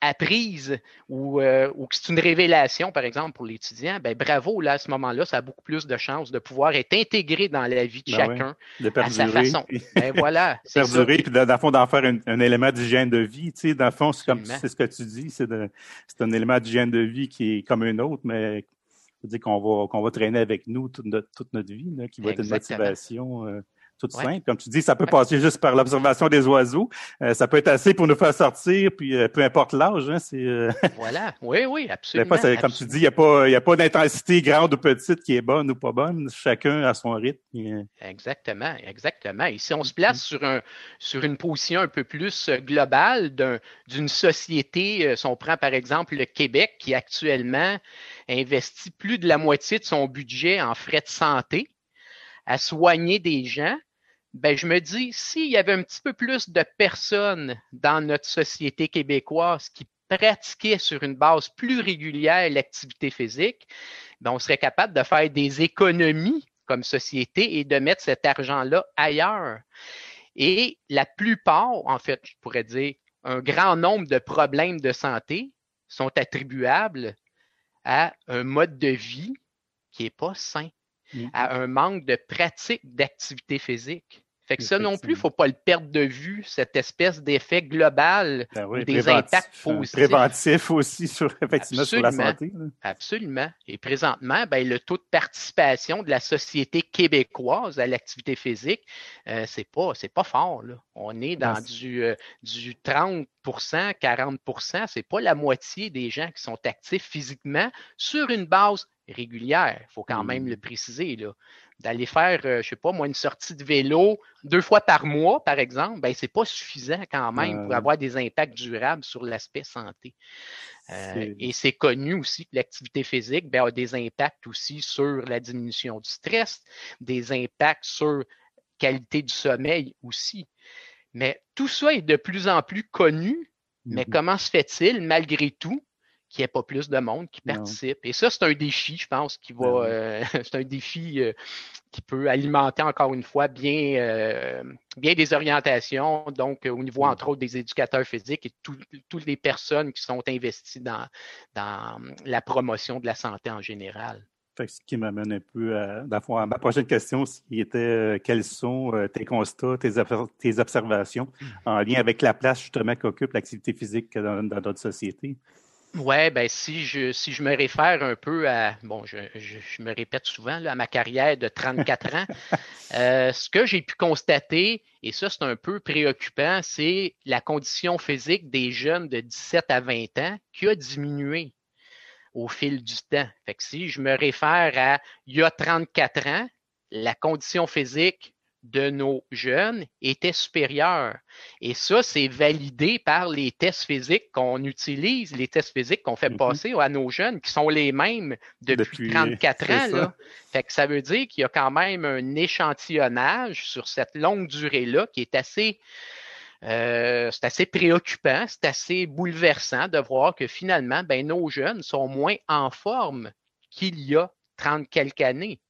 apprise 0.00 0.78
ou, 1.08 1.40
euh, 1.40 1.70
ou 1.74 1.86
que 1.86 1.96
c'est 1.96 2.12
une 2.12 2.20
révélation, 2.20 2.92
par 2.92 3.04
exemple, 3.04 3.32
pour 3.32 3.46
l'étudiant, 3.46 3.98
ben 4.02 4.14
bravo, 4.14 4.60
là, 4.60 4.72
à 4.72 4.78
ce 4.78 4.90
moment-là, 4.90 5.24
ça 5.24 5.38
a 5.38 5.40
beaucoup 5.40 5.62
plus 5.62 5.86
de 5.86 5.96
chances 5.96 6.30
de 6.30 6.38
pouvoir 6.38 6.74
être 6.74 6.92
intégré 6.94 7.48
dans 7.48 7.66
la 7.66 7.86
vie 7.86 8.02
de 8.02 8.12
ben 8.12 8.16
chacun 8.16 8.56
à 8.96 9.10
sa 9.10 9.26
façon. 9.28 9.64
Ben 9.94 10.12
voilà. 10.16 10.60
perdurer, 10.74 11.18
puis 11.18 11.32
dans 11.32 11.46
le 11.46 11.58
fond, 11.58 11.70
d'en 11.70 11.86
faire 11.86 12.04
un, 12.04 12.40
élément 12.40 12.70
d'hygiène 12.70 13.10
de 13.10 13.18
vie. 13.18 13.52
Tu 13.52 13.60
sais, 13.70 13.74
dans 13.74 13.86
le 13.86 13.90
fond, 13.90 14.12
c'est 14.12 14.24
comme 14.24 14.44
c'est 14.44 14.68
ce 14.68 14.76
que 14.76 14.84
tu 14.84 15.04
dis, 15.04 15.30
c'est 15.30 15.50
un 15.50 16.30
élément 16.30 16.58
d'hygiène 16.60 16.90
de 16.90 17.00
vie 17.00 17.28
qui 17.28 17.58
est 17.58 17.62
comme 17.62 17.82
un 17.82 17.98
autre, 17.98 18.22
mais 18.24 18.64
dire 19.24 19.40
qu'on 19.40 19.58
va 19.58 19.88
qu'on 19.88 20.00
va 20.00 20.10
traîner 20.10 20.38
avec 20.38 20.66
nous 20.66 20.88
toute 20.88 21.06
notre, 21.06 21.28
toute 21.36 21.52
notre 21.52 21.72
vie, 21.72 21.92
là, 21.96 22.08
qui 22.08 22.20
va 22.20 22.30
être 22.30 22.42
une 22.42 22.50
motivation. 22.50 23.46
Euh, 23.46 23.60
toute 23.98 24.12
simple. 24.12 24.40
Comme 24.46 24.56
tu 24.56 24.68
dis, 24.68 24.82
ça 24.82 24.96
peut 24.96 25.06
passer 25.06 25.40
juste 25.40 25.58
par 25.58 25.74
l'observation 25.74 26.28
des 26.28 26.46
oiseaux. 26.46 26.88
Euh, 27.22 27.34
ça 27.34 27.48
peut 27.48 27.56
être 27.56 27.68
assez 27.68 27.94
pour 27.94 28.06
nous 28.06 28.14
faire 28.14 28.32
sortir, 28.32 28.90
puis 28.96 29.16
euh, 29.16 29.28
peu 29.28 29.42
importe 29.42 29.72
l'âge. 29.72 30.08
Hein, 30.08 30.18
c'est, 30.18 30.36
euh, 30.36 30.70
Voilà, 30.96 31.34
oui, 31.42 31.64
oui, 31.66 31.88
absolument. 31.90 32.36
comme 32.60 32.72
tu 32.72 32.84
dis, 32.84 32.96
il 32.96 33.00
n'y 33.00 33.06
a 33.06 33.10
pas, 33.10 33.48
y 33.48 33.54
a 33.54 33.60
pas 33.60 33.76
d'intensité 33.76 34.40
grande 34.42 34.74
ou 34.74 34.76
petite 34.76 35.22
qui 35.22 35.36
est 35.36 35.42
bonne 35.42 35.70
ou 35.70 35.74
pas 35.74 35.92
bonne. 35.92 36.28
Chacun 36.30 36.82
a 36.84 36.94
son 36.94 37.12
rythme. 37.12 37.86
Exactement, 38.00 38.74
exactement. 38.86 39.46
Et 39.46 39.58
si 39.58 39.74
on 39.74 39.82
se 39.82 39.92
place 39.92 40.22
sur, 40.22 40.42
un, 40.44 40.60
sur 40.98 41.24
une 41.24 41.36
position 41.36 41.80
un 41.80 41.88
peu 41.88 42.04
plus 42.04 42.50
globale 42.50 43.34
d'une 43.88 44.08
société, 44.08 45.16
si 45.16 45.26
on 45.26 45.36
prend 45.36 45.56
par 45.56 45.74
exemple 45.74 46.16
le 46.16 46.24
Québec 46.24 46.76
qui 46.78 46.94
actuellement 46.94 47.76
investit 48.28 48.90
plus 48.90 49.18
de 49.18 49.26
la 49.26 49.38
moitié 49.38 49.78
de 49.78 49.84
son 49.84 50.06
budget 50.06 50.60
en 50.60 50.74
frais 50.74 51.00
de 51.00 51.08
santé, 51.08 51.68
à 52.46 52.56
soigner 52.58 53.18
des 53.18 53.44
gens, 53.44 53.76
ben, 54.34 54.56
je 54.56 54.66
me 54.66 54.80
dis, 54.80 55.12
s'il 55.12 55.50
y 55.50 55.56
avait 55.56 55.72
un 55.72 55.82
petit 55.82 56.00
peu 56.02 56.12
plus 56.12 56.50
de 56.50 56.64
personnes 56.76 57.60
dans 57.72 58.04
notre 58.04 58.28
société 58.28 58.88
québécoise 58.88 59.68
qui 59.70 59.86
pratiquaient 60.08 60.78
sur 60.78 61.02
une 61.02 61.16
base 61.16 61.48
plus 61.50 61.80
régulière 61.80 62.50
l'activité 62.50 63.10
physique, 63.10 63.66
ben, 64.20 64.32
on 64.32 64.38
serait 64.38 64.58
capable 64.58 64.94
de 64.94 65.02
faire 65.02 65.28
des 65.30 65.62
économies 65.62 66.46
comme 66.66 66.84
société 66.84 67.58
et 67.58 67.64
de 67.64 67.78
mettre 67.78 68.02
cet 68.02 68.26
argent-là 68.26 68.84
ailleurs. 68.96 69.60
Et 70.36 70.78
la 70.88 71.06
plupart, 71.06 71.86
en 71.86 71.98
fait, 71.98 72.20
je 72.24 72.34
pourrais 72.40 72.64
dire, 72.64 72.94
un 73.24 73.40
grand 73.40 73.76
nombre 73.76 74.06
de 74.06 74.18
problèmes 74.18 74.80
de 74.80 74.92
santé 74.92 75.52
sont 75.88 76.10
attribuables 76.16 77.16
à 77.84 78.14
un 78.28 78.44
mode 78.44 78.78
de 78.78 78.88
vie 78.88 79.34
qui 79.90 80.04
n'est 80.04 80.10
pas 80.10 80.34
sain. 80.34 80.68
Mm. 81.12 81.28
à 81.32 81.54
un 81.56 81.66
manque 81.66 82.04
de 82.06 82.16
pratique 82.28 82.82
d'activité 82.84 83.58
physique. 83.58 84.22
Fait 84.48 84.56
que 84.56 84.62
ça 84.62 84.78
non 84.78 84.96
plus, 84.96 85.12
il 85.12 85.16
ne 85.16 85.20
faut 85.20 85.30
pas 85.30 85.46
le 85.46 85.52
perdre 85.52 85.88
de 85.88 86.00
vue, 86.00 86.42
cette 86.46 86.74
espèce 86.74 87.22
d'effet 87.22 87.60
global 87.60 88.46
ben 88.54 88.82
des 88.82 89.06
impacts 89.06 89.54
positifs. 89.62 90.08
Préventif 90.08 90.70
aussi 90.70 91.06
sur, 91.06 91.30
effectivement, 91.42 91.84
sur 91.84 92.00
la 92.00 92.12
santé. 92.12 92.50
Absolument. 92.80 93.50
Et 93.66 93.76
présentement, 93.76 94.46
ben, 94.50 94.66
le 94.66 94.80
taux 94.80 94.96
de 94.96 95.04
participation 95.10 96.02
de 96.02 96.08
la 96.08 96.18
société 96.18 96.80
québécoise 96.80 97.78
à 97.78 97.86
l'activité 97.86 98.36
physique, 98.36 98.80
euh, 99.28 99.44
pas, 99.70 99.92
c'est 99.94 100.08
pas 100.08 100.24
fort. 100.24 100.62
Là. 100.62 100.76
On 100.94 101.20
est 101.20 101.36
dans 101.36 101.60
du, 101.60 102.02
euh, 102.02 102.14
du 102.42 102.72
30% 102.72 103.26
40% 104.00 104.86
c'est 104.86 105.02
pas 105.02 105.20
la 105.20 105.34
moitié 105.34 105.90
des 105.90 106.10
gens 106.10 106.30
qui 106.34 106.42
sont 106.42 106.58
actifs 106.64 107.04
physiquement 107.04 107.70
sur 107.96 108.30
une 108.30 108.44
base 108.44 108.86
régulière. 109.08 109.78
Il 109.80 109.92
faut 109.92 110.04
quand 110.04 110.24
même 110.24 110.46
le 110.46 110.56
mmh. 110.56 110.60
préciser. 110.60 111.16
D'aller 111.80 112.06
faire, 112.06 112.40
je 112.42 112.48
euh, 112.48 112.62
je 112.62 112.70
sais 112.70 112.76
pas, 112.76 112.90
moi, 112.90 113.06
une 113.06 113.14
sortie 113.14 113.54
de 113.54 113.62
vélo 113.62 114.18
deux 114.42 114.60
fois 114.60 114.80
par 114.80 115.06
mois, 115.06 115.44
par 115.44 115.58
exemple, 115.60 116.00
ben, 116.00 116.12
ce 116.12 116.24
n'est 116.24 116.28
pas 116.28 116.44
suffisant 116.44 117.02
quand 117.10 117.32
même 117.32 117.64
pour 117.64 117.74
avoir 117.74 117.96
des 117.96 118.16
impacts 118.16 118.54
durables 118.54 119.04
sur 119.04 119.24
l'aspect 119.24 119.62
santé. 119.62 120.14
Euh, 120.90 121.34
et 121.38 121.52
c'est 121.52 121.72
connu 121.72 122.14
aussi 122.14 122.46
que 122.46 122.56
l'activité 122.56 123.04
physique 123.04 123.48
ben, 123.48 123.64
a 123.64 123.70
des 123.70 123.94
impacts 123.94 124.46
aussi 124.46 124.80
sur 124.80 125.22
la 125.26 125.38
diminution 125.38 126.00
du 126.00 126.10
stress, 126.10 126.62
des 127.00 127.30
impacts 127.30 127.84
sur 127.84 128.24
qualité 128.78 129.22
du 129.22 129.32
sommeil 129.32 129.94
aussi. 130.02 130.48
Mais 131.12 131.42
tout 131.54 131.68
ça 131.68 131.92
est 131.92 132.02
de 132.02 132.16
plus 132.16 132.48
en 132.48 132.62
plus 132.62 132.84
connu. 132.84 133.52
Mais 133.84 134.02
mmh 134.02 134.10
comment 134.12 134.36
se 134.36 134.50
fait-il, 134.50 135.00
malgré 135.00 135.50
tout, 135.50 135.82
qu'il 136.28 136.42
n'y 136.42 136.44
ait 136.44 136.48
pas 136.48 136.62
plus 136.62 136.88
de 136.88 136.98
monde 136.98 137.28
qui 137.30 137.40
participe. 137.40 137.98
Et 138.04 138.12
ça, 138.12 138.30
c'est 138.30 138.42
un 138.44 138.52
défi, 138.52 138.96
je 138.96 139.06
pense, 139.06 139.38
qui 139.38 139.52
va. 139.52 139.66
Ben 139.66 139.86
euh, 139.86 140.24
c'est 140.44 140.54
un 140.56 140.62
défi 140.62 141.20
euh, 141.20 141.32
qui 141.90 142.02
peut 142.02 142.28
alimenter 142.28 142.82
encore 142.82 143.14
une 143.14 143.22
fois 143.22 143.48
bien, 143.48 143.94
euh, 143.96 144.62
bien 144.96 145.14
des 145.14 145.32
orientations, 145.32 146.24
donc 146.30 146.66
au 146.66 146.82
niveau 146.82 147.04
entre 147.04 147.28
autres 147.28 147.40
des 147.40 147.56
éducateurs 147.56 148.04
physiques 148.04 148.46
et 148.46 148.52
toutes 149.08 149.26
les 149.26 149.36
personnes 149.36 149.92
qui 149.92 150.02
sont 150.02 150.22
investies 150.28 150.80
dans, 150.80 151.06
dans 151.54 152.00
la 152.24 152.40
promotion 152.40 153.00
de 153.00 153.06
la 153.06 153.14
santé 153.14 153.50
en 153.50 153.60
général. 153.60 154.24
ce 154.58 154.80
qui 154.86 154.96
m'amène 154.96 155.32
un 155.32 155.40
peu 155.52 155.76
à, 155.76 156.04
à, 156.10 156.46
ma 156.46 156.58
prochaine 156.58 156.86
question, 156.86 157.24
qui 157.24 157.60
était 157.60 157.78
euh, 157.78 158.18
quels 158.22 158.44
sont 158.44 158.94
euh, 158.94 159.08
tes 159.08 159.24
constats, 159.24 159.78
tes, 159.78 159.92
tes, 160.38 160.58
observations 160.58 161.28
en 161.64 161.80
lien 161.80 161.98
avec 161.98 162.20
la 162.22 162.34
place 162.34 162.60
justement 162.60 162.96
qu'occupe 162.96 163.32
l'activité 163.32 163.72
physique 163.72 164.16
dans, 164.18 164.42
dans 164.42 164.60
notre 164.60 164.80
société? 164.80 165.36
Oui, 165.94 166.30
ben 166.30 166.48
si 166.48 166.84
je 166.84 167.12
si 167.12 167.32
je 167.32 167.42
me 167.42 167.56
réfère 167.56 168.02
un 168.02 168.14
peu 168.14 168.48
à 168.48 168.76
bon, 168.82 169.04
je, 169.06 169.18
je, 169.34 169.82
me 169.82 169.94
répète 169.94 170.26
souvent 170.26 170.64
à 170.64 170.74
ma 170.74 170.86
carrière 170.86 171.36
de 171.36 171.48
34 171.48 172.14
ans, 172.14 172.26
euh, 172.94 173.32
ce 173.32 173.48
que 173.48 173.64
j'ai 173.64 173.82
pu 173.82 173.94
constater, 173.94 174.84
et 175.02 175.12
ça 175.12 175.30
c'est 175.30 175.42
un 175.42 175.56
peu 175.56 175.80
préoccupant, 175.80 176.60
c'est 176.62 177.16
la 177.24 177.40
condition 177.40 177.96
physique 177.98 178.50
des 178.50 178.70
jeunes 178.70 179.08
de 179.08 179.20
17 179.20 179.64
à 179.70 179.80
20 179.80 180.18
ans 180.18 180.38
qui 180.52 180.68
a 180.68 180.74
diminué 180.74 181.54
au 182.34 182.48
fil 182.48 182.84
du 182.84 182.96
temps. 183.10 183.28
Fait 183.46 183.54
que 183.54 183.62
si 183.62 183.88
je 183.88 184.00
me 184.00 184.16
réfère 184.16 184.72
à 184.76 185.00
il 185.26 185.36
y 185.36 185.42
a 185.42 185.50
34 185.50 186.26
ans, 186.26 186.48
la 186.90 187.14
condition 187.14 187.66
physique 187.66 188.34
de 188.72 188.90
nos 188.90 189.24
jeunes 189.30 189.86
était 190.02 190.32
supérieur. 190.32 191.16
Et 191.60 191.74
ça, 191.74 192.02
c'est 192.02 192.28
validé 192.28 192.98
par 192.98 193.28
les 193.28 193.52
tests 193.52 193.84
physiques 193.84 194.30
qu'on 194.32 194.64
utilise, 194.64 195.34
les 195.36 195.48
tests 195.48 195.72
physiques 195.72 196.02
qu'on 196.02 196.16
fait 196.16 196.30
mm-hmm. 196.30 196.36
passer 196.36 196.74
à 196.78 196.88
nos 196.88 197.10
jeunes, 197.10 197.40
qui 197.40 197.50
sont 197.50 197.68
les 197.68 197.92
mêmes 197.92 198.36
depuis, 198.62 199.10
34 199.10 199.70
ans. 199.70 199.96
Là. 199.96 200.14
Fait 200.52 200.62
que 200.62 200.72
ça 200.72 200.86
veut 200.86 201.02
dire 201.02 201.26
qu'il 201.28 201.42
y 201.42 201.44
a 201.44 201.48
quand 201.48 201.70
même 201.70 202.04
un 202.04 202.34
échantillonnage 202.34 203.68
sur 203.68 203.88
cette 203.88 204.14
longue 204.14 204.48
durée-là 204.48 205.06
qui 205.12 205.22
est 205.22 205.34
assez, 205.34 205.78
euh, 206.64 207.30
c'est 207.30 207.44
assez 207.44 207.66
préoccupant, 207.66 208.44
c'est 208.48 208.66
assez 208.66 209.06
bouleversant 209.06 209.88
de 209.88 209.98
voir 209.98 210.34
que 210.34 210.46
finalement, 210.46 211.02
ben, 211.02 211.26
nos 211.26 211.48
jeunes 211.48 211.82
sont 211.82 212.08
moins 212.08 212.36
en 212.48 212.70
forme 212.70 213.30
qu'il 213.70 213.98
y 214.00 214.16
a 214.16 214.30
30 214.56 214.88
quelques 214.88 215.20
années. 215.20 215.60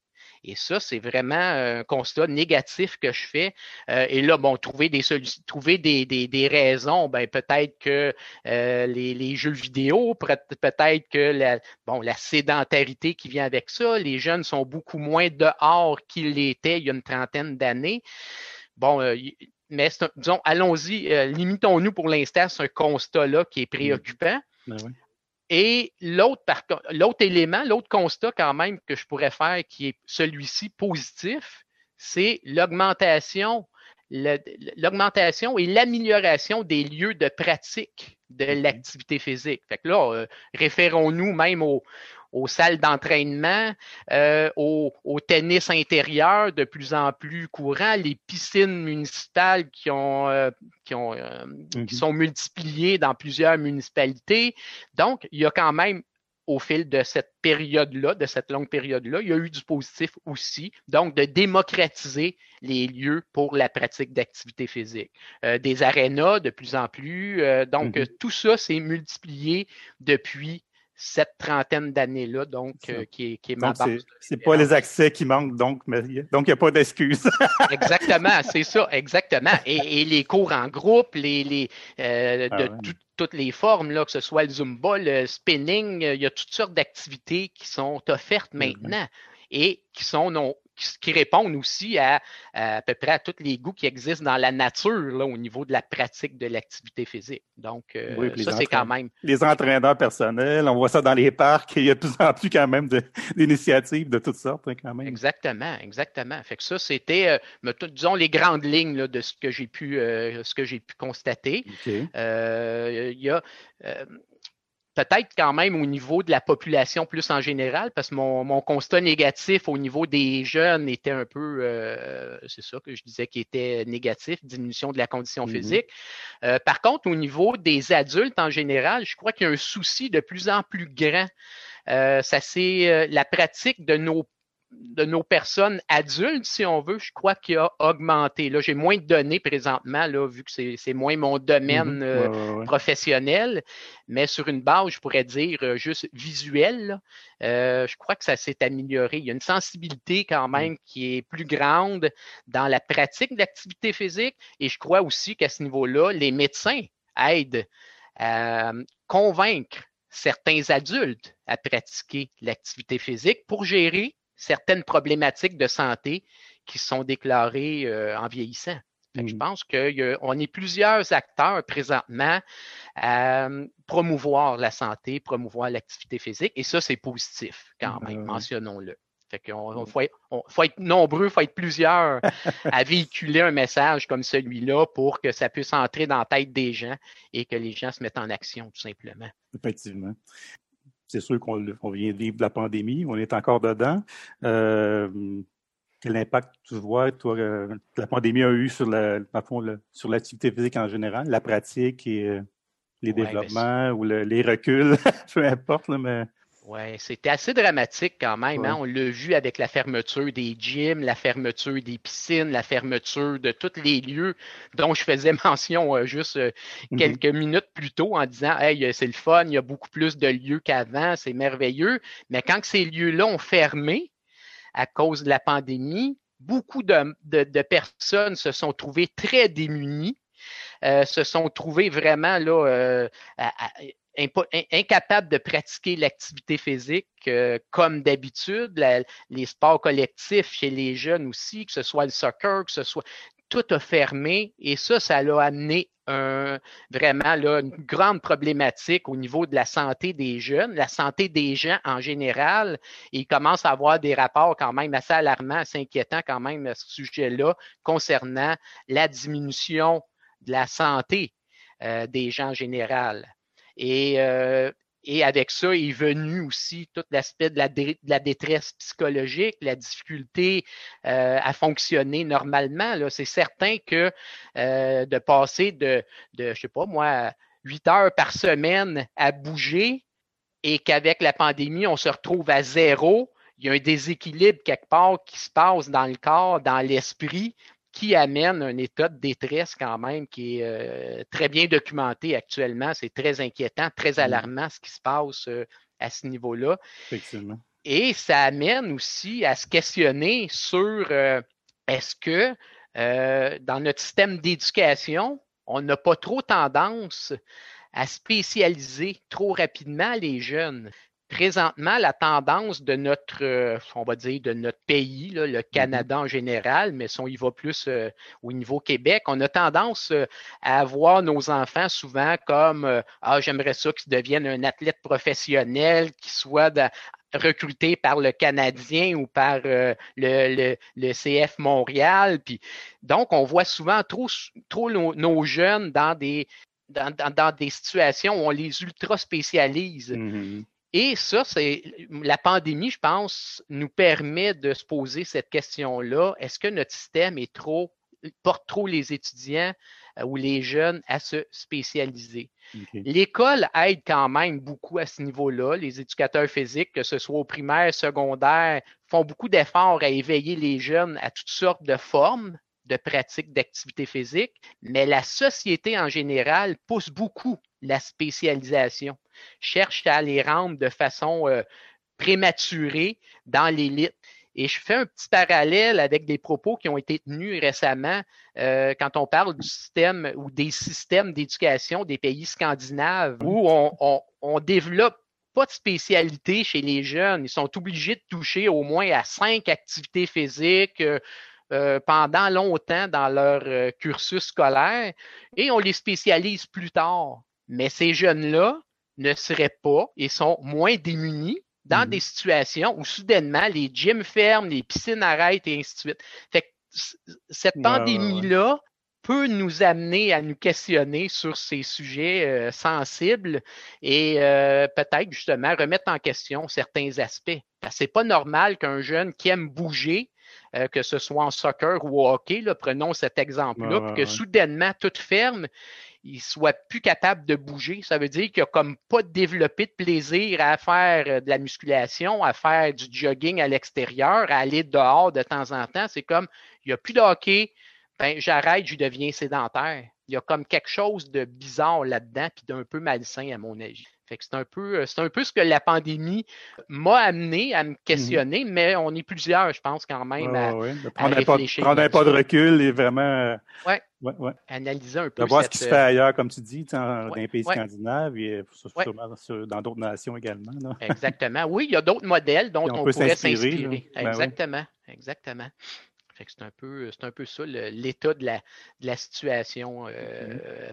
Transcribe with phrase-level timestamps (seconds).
[0.43, 3.53] Et ça, c'est vraiment un constat négatif que je fais.
[3.89, 5.01] Euh, et là, bon, trouver des
[5.45, 8.13] trouver des, des, des raisons, ben peut-être que
[8.47, 13.99] euh, les, les, jeux vidéo, peut-être que la, bon, la sédentarité qui vient avec ça,
[13.99, 18.01] les jeunes sont beaucoup moins dehors qu'ils l'étaient il y a une trentaine d'années.
[18.77, 19.15] Bon, euh,
[19.69, 23.77] mais disons, allons-y, limitons-nous pour l'instant ce constat-là qui est mmh.
[23.77, 24.39] préoccupant.
[24.67, 24.77] Ben
[25.49, 26.43] et l'autre,
[26.91, 31.65] l'autre élément, l'autre constat quand même que je pourrais faire qui est celui-ci positif,
[31.97, 33.67] c'est l'augmentation,
[34.09, 39.63] l'augmentation et l'amélioration des lieux de pratique de mmh l'activité physique.
[39.67, 41.83] Fait que là, euh, référons-nous même au,
[42.31, 43.73] aux salles d'entraînement,
[44.11, 44.91] euh, au,
[45.27, 50.51] tennis intérieur de plus en plus courant, les piscines municipales qui ont, euh,
[50.85, 51.93] qui, ont euh, qui mm-hmm.
[51.93, 54.55] sont multipliées dans plusieurs municipalités.
[54.95, 56.03] Donc, il y a quand même
[56.47, 60.17] au fil de cette période-là, de cette longue période-là, il y a eu du positif
[60.25, 65.11] aussi, donc de démocratiser les lieux pour la pratique d'activité physique.
[65.43, 68.17] des arénas de plus en plus, donc mm-hmm.
[68.19, 69.67] tout ça s'est multiplié
[69.99, 70.63] depuis
[71.01, 73.73] cette trentaine d'années-là, donc, euh, qui est, qui est ma.
[74.19, 76.01] C'est pas les accès qui manquent, donc, mais,
[76.33, 77.23] donc il n'y a pas d'excuse.
[77.71, 79.57] exactement, c'est ça, exactement.
[79.65, 81.69] Et, les cours en groupe, les, les
[82.01, 82.77] euh, de ah
[83.15, 86.53] toutes les formes, là, que ce soit le Zumba, le spinning, il y a toutes
[86.53, 88.81] sortes d'activités qui sont offertes mm-hmm.
[88.81, 89.07] maintenant
[89.51, 90.55] et qui sont non,
[90.99, 92.21] qui, répondent aussi à,
[92.53, 95.65] à, peu près à tous les goûts qui existent dans la nature là, au niveau
[95.65, 97.43] de la pratique de l'activité physique.
[97.57, 99.09] Donc, euh, ça, c'est quand même.
[99.23, 102.33] Les entraîneurs personnels, on voit ça dans les parcs, il y a de plus en
[102.33, 102.87] plus quand même
[103.35, 105.07] d'initiatives de, toutes sortes, hein, quand même.
[105.07, 106.41] Exactement, exactement.
[106.43, 109.99] Fait que ça, c'était, euh, disons, les grandes lignes là, de ce que j'ai pu,
[109.99, 111.65] euh, ce que j'ai pu constater.
[111.85, 113.43] il y a
[115.03, 118.99] peut-être quand même au niveau de la population plus en général, parce que mon, constat
[118.99, 123.39] négatif au niveau des jeunes était un peu, euh, c'est ça que je disais qui
[123.39, 125.51] était négatif, diminution de la condition mm-hmm.
[125.51, 125.85] physique.
[126.43, 129.57] Euh, par contre, au niveau des adultes en général, je crois qu'il y a un
[129.57, 131.27] souci de plus en plus grand.
[131.87, 134.27] Euh, ça c'est la pratique de nos
[134.71, 138.49] de nos personnes adultes, si on veut, je crois qu'il a augmenté.
[138.49, 142.61] Là, j'ai moins de données présentement, là, vu que c'est moins mon domaine mm-hmm.
[142.61, 143.63] euh, professionnel,
[144.07, 146.99] mais sur une base, je pourrais dire euh, juste visuelle,
[147.41, 149.17] euh, je crois que ça s'est amélioré.
[149.17, 150.51] Il y a une sensibilité quand mm.
[150.51, 152.11] même qui est plus grande
[152.47, 156.81] dans la pratique de l'activité physique et je crois aussi qu'à ce niveau-là, les médecins
[157.17, 157.65] aident
[158.17, 158.73] à
[159.07, 166.23] convaincre certains adultes à pratiquer l'activité physique pour gérer certaines problématiques de santé
[166.65, 168.77] qui sont déclarées euh, en vieillissant.
[169.15, 169.37] Je mmh.
[169.37, 172.39] pense qu'on est plusieurs acteurs présentement
[172.95, 178.95] à euh, promouvoir la santé, promouvoir l'activité physique, et ça, c'est positif quand même, mentionnons-le.
[179.29, 180.01] Fait qu'on faut,
[180.47, 182.19] faut, être nombreux, il faut être plusieurs
[182.71, 186.73] à véhiculer un message comme celui-là pour que ça puisse entrer dans la tête des
[186.73, 186.95] gens
[187.33, 189.29] et que les gens se mettent en action, tout simplement.
[189.55, 190.13] Effectivement
[191.09, 191.57] c'est sûr qu'on
[191.91, 194.03] vient de vivre de la pandémie, on est encore dedans.
[194.43, 195.09] Euh,
[195.99, 199.19] quel impact tu vois, toi, euh, la pandémie a eu sur la,
[199.91, 202.41] sur l'activité physique en général, la pratique et euh,
[203.01, 204.95] les ben, développements ou les reculs,
[205.33, 206.25] peu importe, mais
[206.65, 208.65] oui, c'était assez dramatique quand même.
[208.65, 208.75] Hein.
[208.79, 213.51] On l'a vu avec la fermeture des gyms, la fermeture des piscines, la fermeture de
[213.51, 214.35] tous les lieux
[214.75, 216.51] dont je faisais mention euh, juste euh,
[216.91, 216.97] mm-hmm.
[216.97, 219.89] quelques minutes plus tôt en disant Hey, euh, c'est le fun, il y a beaucoup
[219.89, 221.99] plus de lieux qu'avant, c'est merveilleux.
[222.29, 224.11] Mais quand ces lieux-là ont fermé,
[224.73, 226.17] à cause de la pandémie.
[226.39, 230.17] Beaucoup de, personnes se sont trouvées très démunies,
[230.85, 233.09] euh, se sont trouvées vraiment là, euh,
[234.71, 238.83] incapables de pratiquer l'activité physique euh, comme d'habitude,
[239.29, 243.03] les sports collectifs chez les jeunes aussi, que ce soit le soccer, que ce soit
[243.49, 246.59] tout a fermé et ça, ça l'a amené un,
[246.91, 251.77] vraiment une grande problématique au niveau de la santé des jeunes, la santé des gens
[251.83, 252.79] en général.
[253.11, 256.67] Et il commence à avoir des rapports quand même assez alarmants, assez inquiétants quand même
[256.67, 258.55] à ce sujet-là concernant
[258.87, 260.01] la diminution
[260.41, 261.33] de la santé
[261.83, 263.25] euh, des gens en général.
[263.79, 264.71] Et euh,
[265.03, 270.65] et avec ça est venu aussi tout l'aspect de la, détresse psychologique, la difficulté
[271.05, 272.95] euh, à fonctionner normalement.
[273.09, 274.11] C'est certain que
[274.57, 277.31] euh, de passer de, de, je sais pas moi,
[277.63, 280.03] huit heures par semaine à bouger
[280.63, 284.87] et qu'avec la pandémie, on se retrouve à zéro, il y a un déséquilibre quelque
[284.89, 287.55] part qui se passe dans le corps, dans l'esprit,
[287.99, 292.93] qui amène un état de détresse quand même qui est euh, très bien documenté actuellement.
[292.93, 294.19] C'est très inquiétant, très mmh.
[294.19, 295.65] alarmant ce qui se passe euh,
[295.99, 296.77] à ce niveau-là.
[297.07, 297.59] Effectivement.
[297.83, 301.41] Et ça amène aussi à se questionner sur euh,
[301.87, 302.55] est-ce que
[302.95, 307.33] dans notre système d'éducation, on n'a pas trop tendance
[307.93, 310.91] à spécialiser trop rapidement les jeunes?
[311.29, 315.63] Présentement, la tendance de notre, euh, on va dire, de notre pays, le mm-hmm.
[315.71, 318.09] Canada en général, mais si on y va plus euh,
[318.41, 320.25] au niveau Québec, on a tendance euh,
[320.61, 326.31] à voir nos enfants souvent comme Ah, j'aimerais ça qu'ils deviennent un athlète professionnel, qui
[326.31, 326.73] soit
[327.33, 332.39] recruté par le Canadien ou par le, le, CF Montréal.
[332.39, 332.59] Puis,
[333.03, 334.27] donc, on voit souvent trop,
[334.67, 336.47] trop nos, jeunes dans des,
[336.89, 340.11] dans, dans, des situations où on les ultra spécialise.
[340.11, 340.63] Mm-hmm.
[340.93, 346.33] Et ça, c'est la pandémie, je pense, nous permet de se poser cette question-là.
[346.39, 347.93] Est-ce que notre système est trop
[348.43, 349.73] porte trop les étudiants
[350.17, 352.49] euh, ou les jeunes à se spécialiser?
[352.93, 355.75] L'école aide quand même beaucoup à ce niveau-là.
[355.75, 360.79] Les éducateurs physiques, que ce soit au primaire, secondaire, font beaucoup d'efforts à éveiller les
[360.79, 362.57] jeunes à toutes sortes de formes
[362.89, 369.17] de pratiques d'activité physique, mais la société en général pousse beaucoup la spécialisation,
[369.61, 371.63] cherche à les rendre de façon euh,
[372.17, 374.15] prématurée dans l'élite.
[374.55, 378.21] Et je fais un petit parallèle avec des propos qui ont été tenus récemment
[378.57, 384.21] euh, quand on parle du système ou des systèmes d'éducation des pays scandinaves où on,
[384.41, 385.15] on, développe
[385.53, 387.45] pas de spécialité chez les jeunes.
[387.45, 391.01] Ils sont obligés de toucher au moins à cinq activités physiques,
[391.71, 395.13] euh, pendant longtemps dans leur euh, cursus scolaire
[395.55, 397.41] et on les spécialise plus tard.
[397.67, 398.79] Mais ces jeunes-là
[399.17, 404.23] ne seraient pas et sont moins démunis dans mmh des situations où soudainement les gyms
[404.23, 406.23] ferment, les piscines arrêtent et ainsi de suite.
[406.51, 406.67] Fait que
[407.51, 408.79] cette pandémie-là
[409.21, 413.61] peut nous amener à nous questionner sur ces sujets euh, sensibles
[414.01, 414.37] et
[414.95, 417.59] peut-être justement remettre en question certains aspects.
[417.79, 420.31] Parce que c'est pas normal qu'un jeune qui aime bouger
[420.75, 425.11] euh, que ce soit en soccer ou au hockey, prenons cet exemple-là, que soudainement, tout
[425.15, 425.67] ferme,
[426.23, 428.01] il soit plus capable de bouger.
[428.03, 431.57] Ça veut dire qu'il n'a comme pas développé de plaisir à faire euh, de la
[431.57, 436.07] musculation, à faire du jogging à l'extérieur, à aller dehors de temps en temps.
[436.07, 436.47] C'est comme,
[436.85, 437.73] il n'y a plus de hockey,
[438.19, 440.03] ben, j'arrête, je deviens sédentaire.
[440.27, 443.79] Il y a comme quelque chose de bizarre là-dedans, puis d'un peu malsain à mon
[443.79, 444.05] avis
[444.39, 446.45] c'est un peu, euh, c'est un peu ce que la pandémie
[446.87, 450.71] m'a amené à me mmh questionner, mais on est plusieurs, je pense, quand même, à,
[451.13, 451.83] Prendre, réfléchir.
[451.83, 454.01] Pas, prendre un pas de recul et vraiment euh, ouais.
[454.21, 455.43] Ouais, analyser un peu.
[455.43, 458.63] De voir ce qui se fait ailleurs, comme tu dis, dans les pays scandinaves et
[459.01, 459.33] sûrement
[459.65, 460.73] dans d'autres nations également.
[460.99, 461.65] Exactement.
[461.69, 464.09] Oui, il y a d'autres modèles dont on, pourrait s'inspirer.
[464.13, 465.69] Ben exactement.
[466.47, 468.57] C'est un peu, c'est un peu ça l'état de la,
[469.01, 470.91] de la situation euh,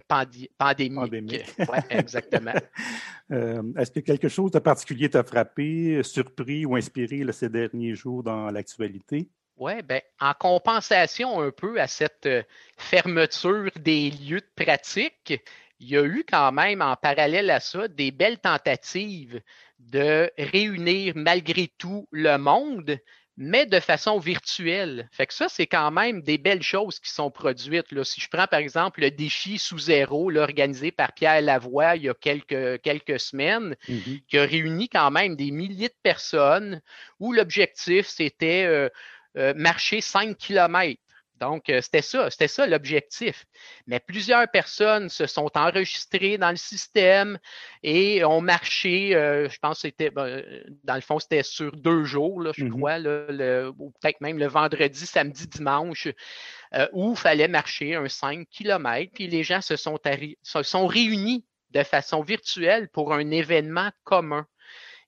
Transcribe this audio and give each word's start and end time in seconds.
pandémique. 0.59 1.45
exactement. 1.91 2.53
Euh, 3.33 3.61
est-ce 3.77 3.91
que 3.91 3.99
quelque 3.99 4.29
chose 4.29 4.53
de 4.53 4.61
particulier 4.61 5.11
t'a 5.11 5.25
frappé, 5.25 6.01
surpris 6.05 6.65
ou 6.65 6.77
inspiré 6.77 7.25
ces 7.33 7.49
derniers 7.49 7.97
jours 7.97 8.23
dans 8.23 8.53
l'actualité? 8.53 9.29
Oui, 9.57 9.83
ben, 9.83 10.01
en 10.21 10.33
compensation 10.33 11.41
un 11.41 11.51
peu 11.51 11.81
à 11.81 11.89
cette 11.89 12.27
euh, 12.27 12.45
fermeture 12.77 13.71
des 13.81 14.11
lieux 14.11 14.41
de 14.41 14.65
pratique, 14.65 15.43
il 15.81 15.89
y 15.89 15.97
a 15.97 16.05
eu 16.05 16.25
quand 16.29 16.53
même 16.53 16.83
en 16.83 16.95
parallèle 16.95 17.51
à 17.51 17.59
ça 17.59 17.89
des 17.89 18.11
belles 18.11 18.39
tentatives 18.39 19.41
de 19.79 20.31
réunir 20.39 21.15
malgré 21.17 21.69
tout 21.79 22.07
le 22.11 22.37
monde, 22.37 22.99
mais 23.37 23.67
de 23.67 23.81
façon 23.81 24.19
virtuelle. 24.19 25.09
Fait 25.13 25.27
que 25.27 25.35
ça, 25.35 25.49
c'est 25.49 25.67
quand 25.67 25.91
même 25.91 26.23
des 26.23 26.39
belles 26.39 26.63
choses 26.63 26.99
qui 26.99 27.11
sont 27.11 27.31
produites. 27.31 27.93
Là. 27.93 28.05
Si 28.05 28.21
je 28.21 28.29
prends 28.31 28.47
par 28.47 28.61
exemple 28.61 29.01
le 29.01 29.11
défi 29.11 29.59
sous 29.59 29.79
zéro, 29.79 30.31
là, 30.31 30.43
organisé 30.43 30.91
par 30.91 31.13
Pierre 31.13 31.43
Lavoie 31.43 31.97
il 31.97 32.05
y 32.05 32.09
a 32.09 32.15
quelques, 32.15 32.81
quelques 32.81 33.21
semaines, 33.21 33.77
mm-hmm. 33.89 34.23
qui 34.27 34.39
a 34.39 34.45
réuni 34.45 34.89
quand 34.89 35.11
même 35.11 35.37
des 35.37 35.51
milliers 35.51 35.89
de 35.89 35.99
personnes, 36.03 36.81
où 37.21 37.33
l'objectif, 37.33 38.07
c'était 38.07 38.65
euh, 38.65 38.89
euh, 39.37 39.53
marcher 39.55 40.01
5 40.01 40.37
kilomètres 40.37 41.01
Donc, 41.41 41.69
euh, 41.69 41.81
c'était 41.81 42.03
ça, 42.03 42.31
c'était 42.31 42.49
ça 42.49 42.67
l'objectif. 42.67 43.45
Mais 43.87 44.01
plusieurs 44.01 44.49
personnes 44.51 45.09
se 45.09 45.27
sont 45.27 45.51
enregistrées 45.55 46.39
dans 46.39 46.51
le 46.51 46.57
système 46.57 47.39
et 47.83 48.25
ont 48.25 48.41
marché, 48.41 49.15
euh, 49.15 49.49
je 49.49 49.59
pense 49.59 49.77
que 49.77 49.89
c'était, 49.89 50.11
ben, 50.11 50.43
dans 50.85 50.95
le 50.95 51.01
fond, 51.01 51.19
c'était 51.19 51.43
sur 51.43 51.73
deux 51.77 52.05
jours, 52.05 52.41
là, 52.41 52.53
je 52.57 52.65
mm-hmm. 52.65 52.77
crois, 52.77 52.99
le, 52.99 53.73
ou 53.79 53.93
peut-être 54.01 54.21
même 54.21 54.39
le 54.39 54.47
vendredi, 54.47 55.07
samedi, 55.07 55.47
dimanche, 55.47 56.09
euh, 56.75 56.89
où 56.93 57.13
il 57.13 57.19
fallait 57.19 57.49
marcher 57.49 57.95
un 57.95 58.09
5 58.09 58.49
km. 58.51 59.13
Puis 59.15 59.29
les 59.29 59.43
gens 59.43 59.61
se 59.61 59.77
sont, 59.77 59.99
se 60.43 60.63
sont 60.63 60.87
réunis 60.87 61.45
de 61.71 61.83
façon 61.83 62.23
virtuelle 62.23 62.89
pour 62.89 63.13
un 63.13 63.31
événement 63.31 63.91
commun. 64.05 64.47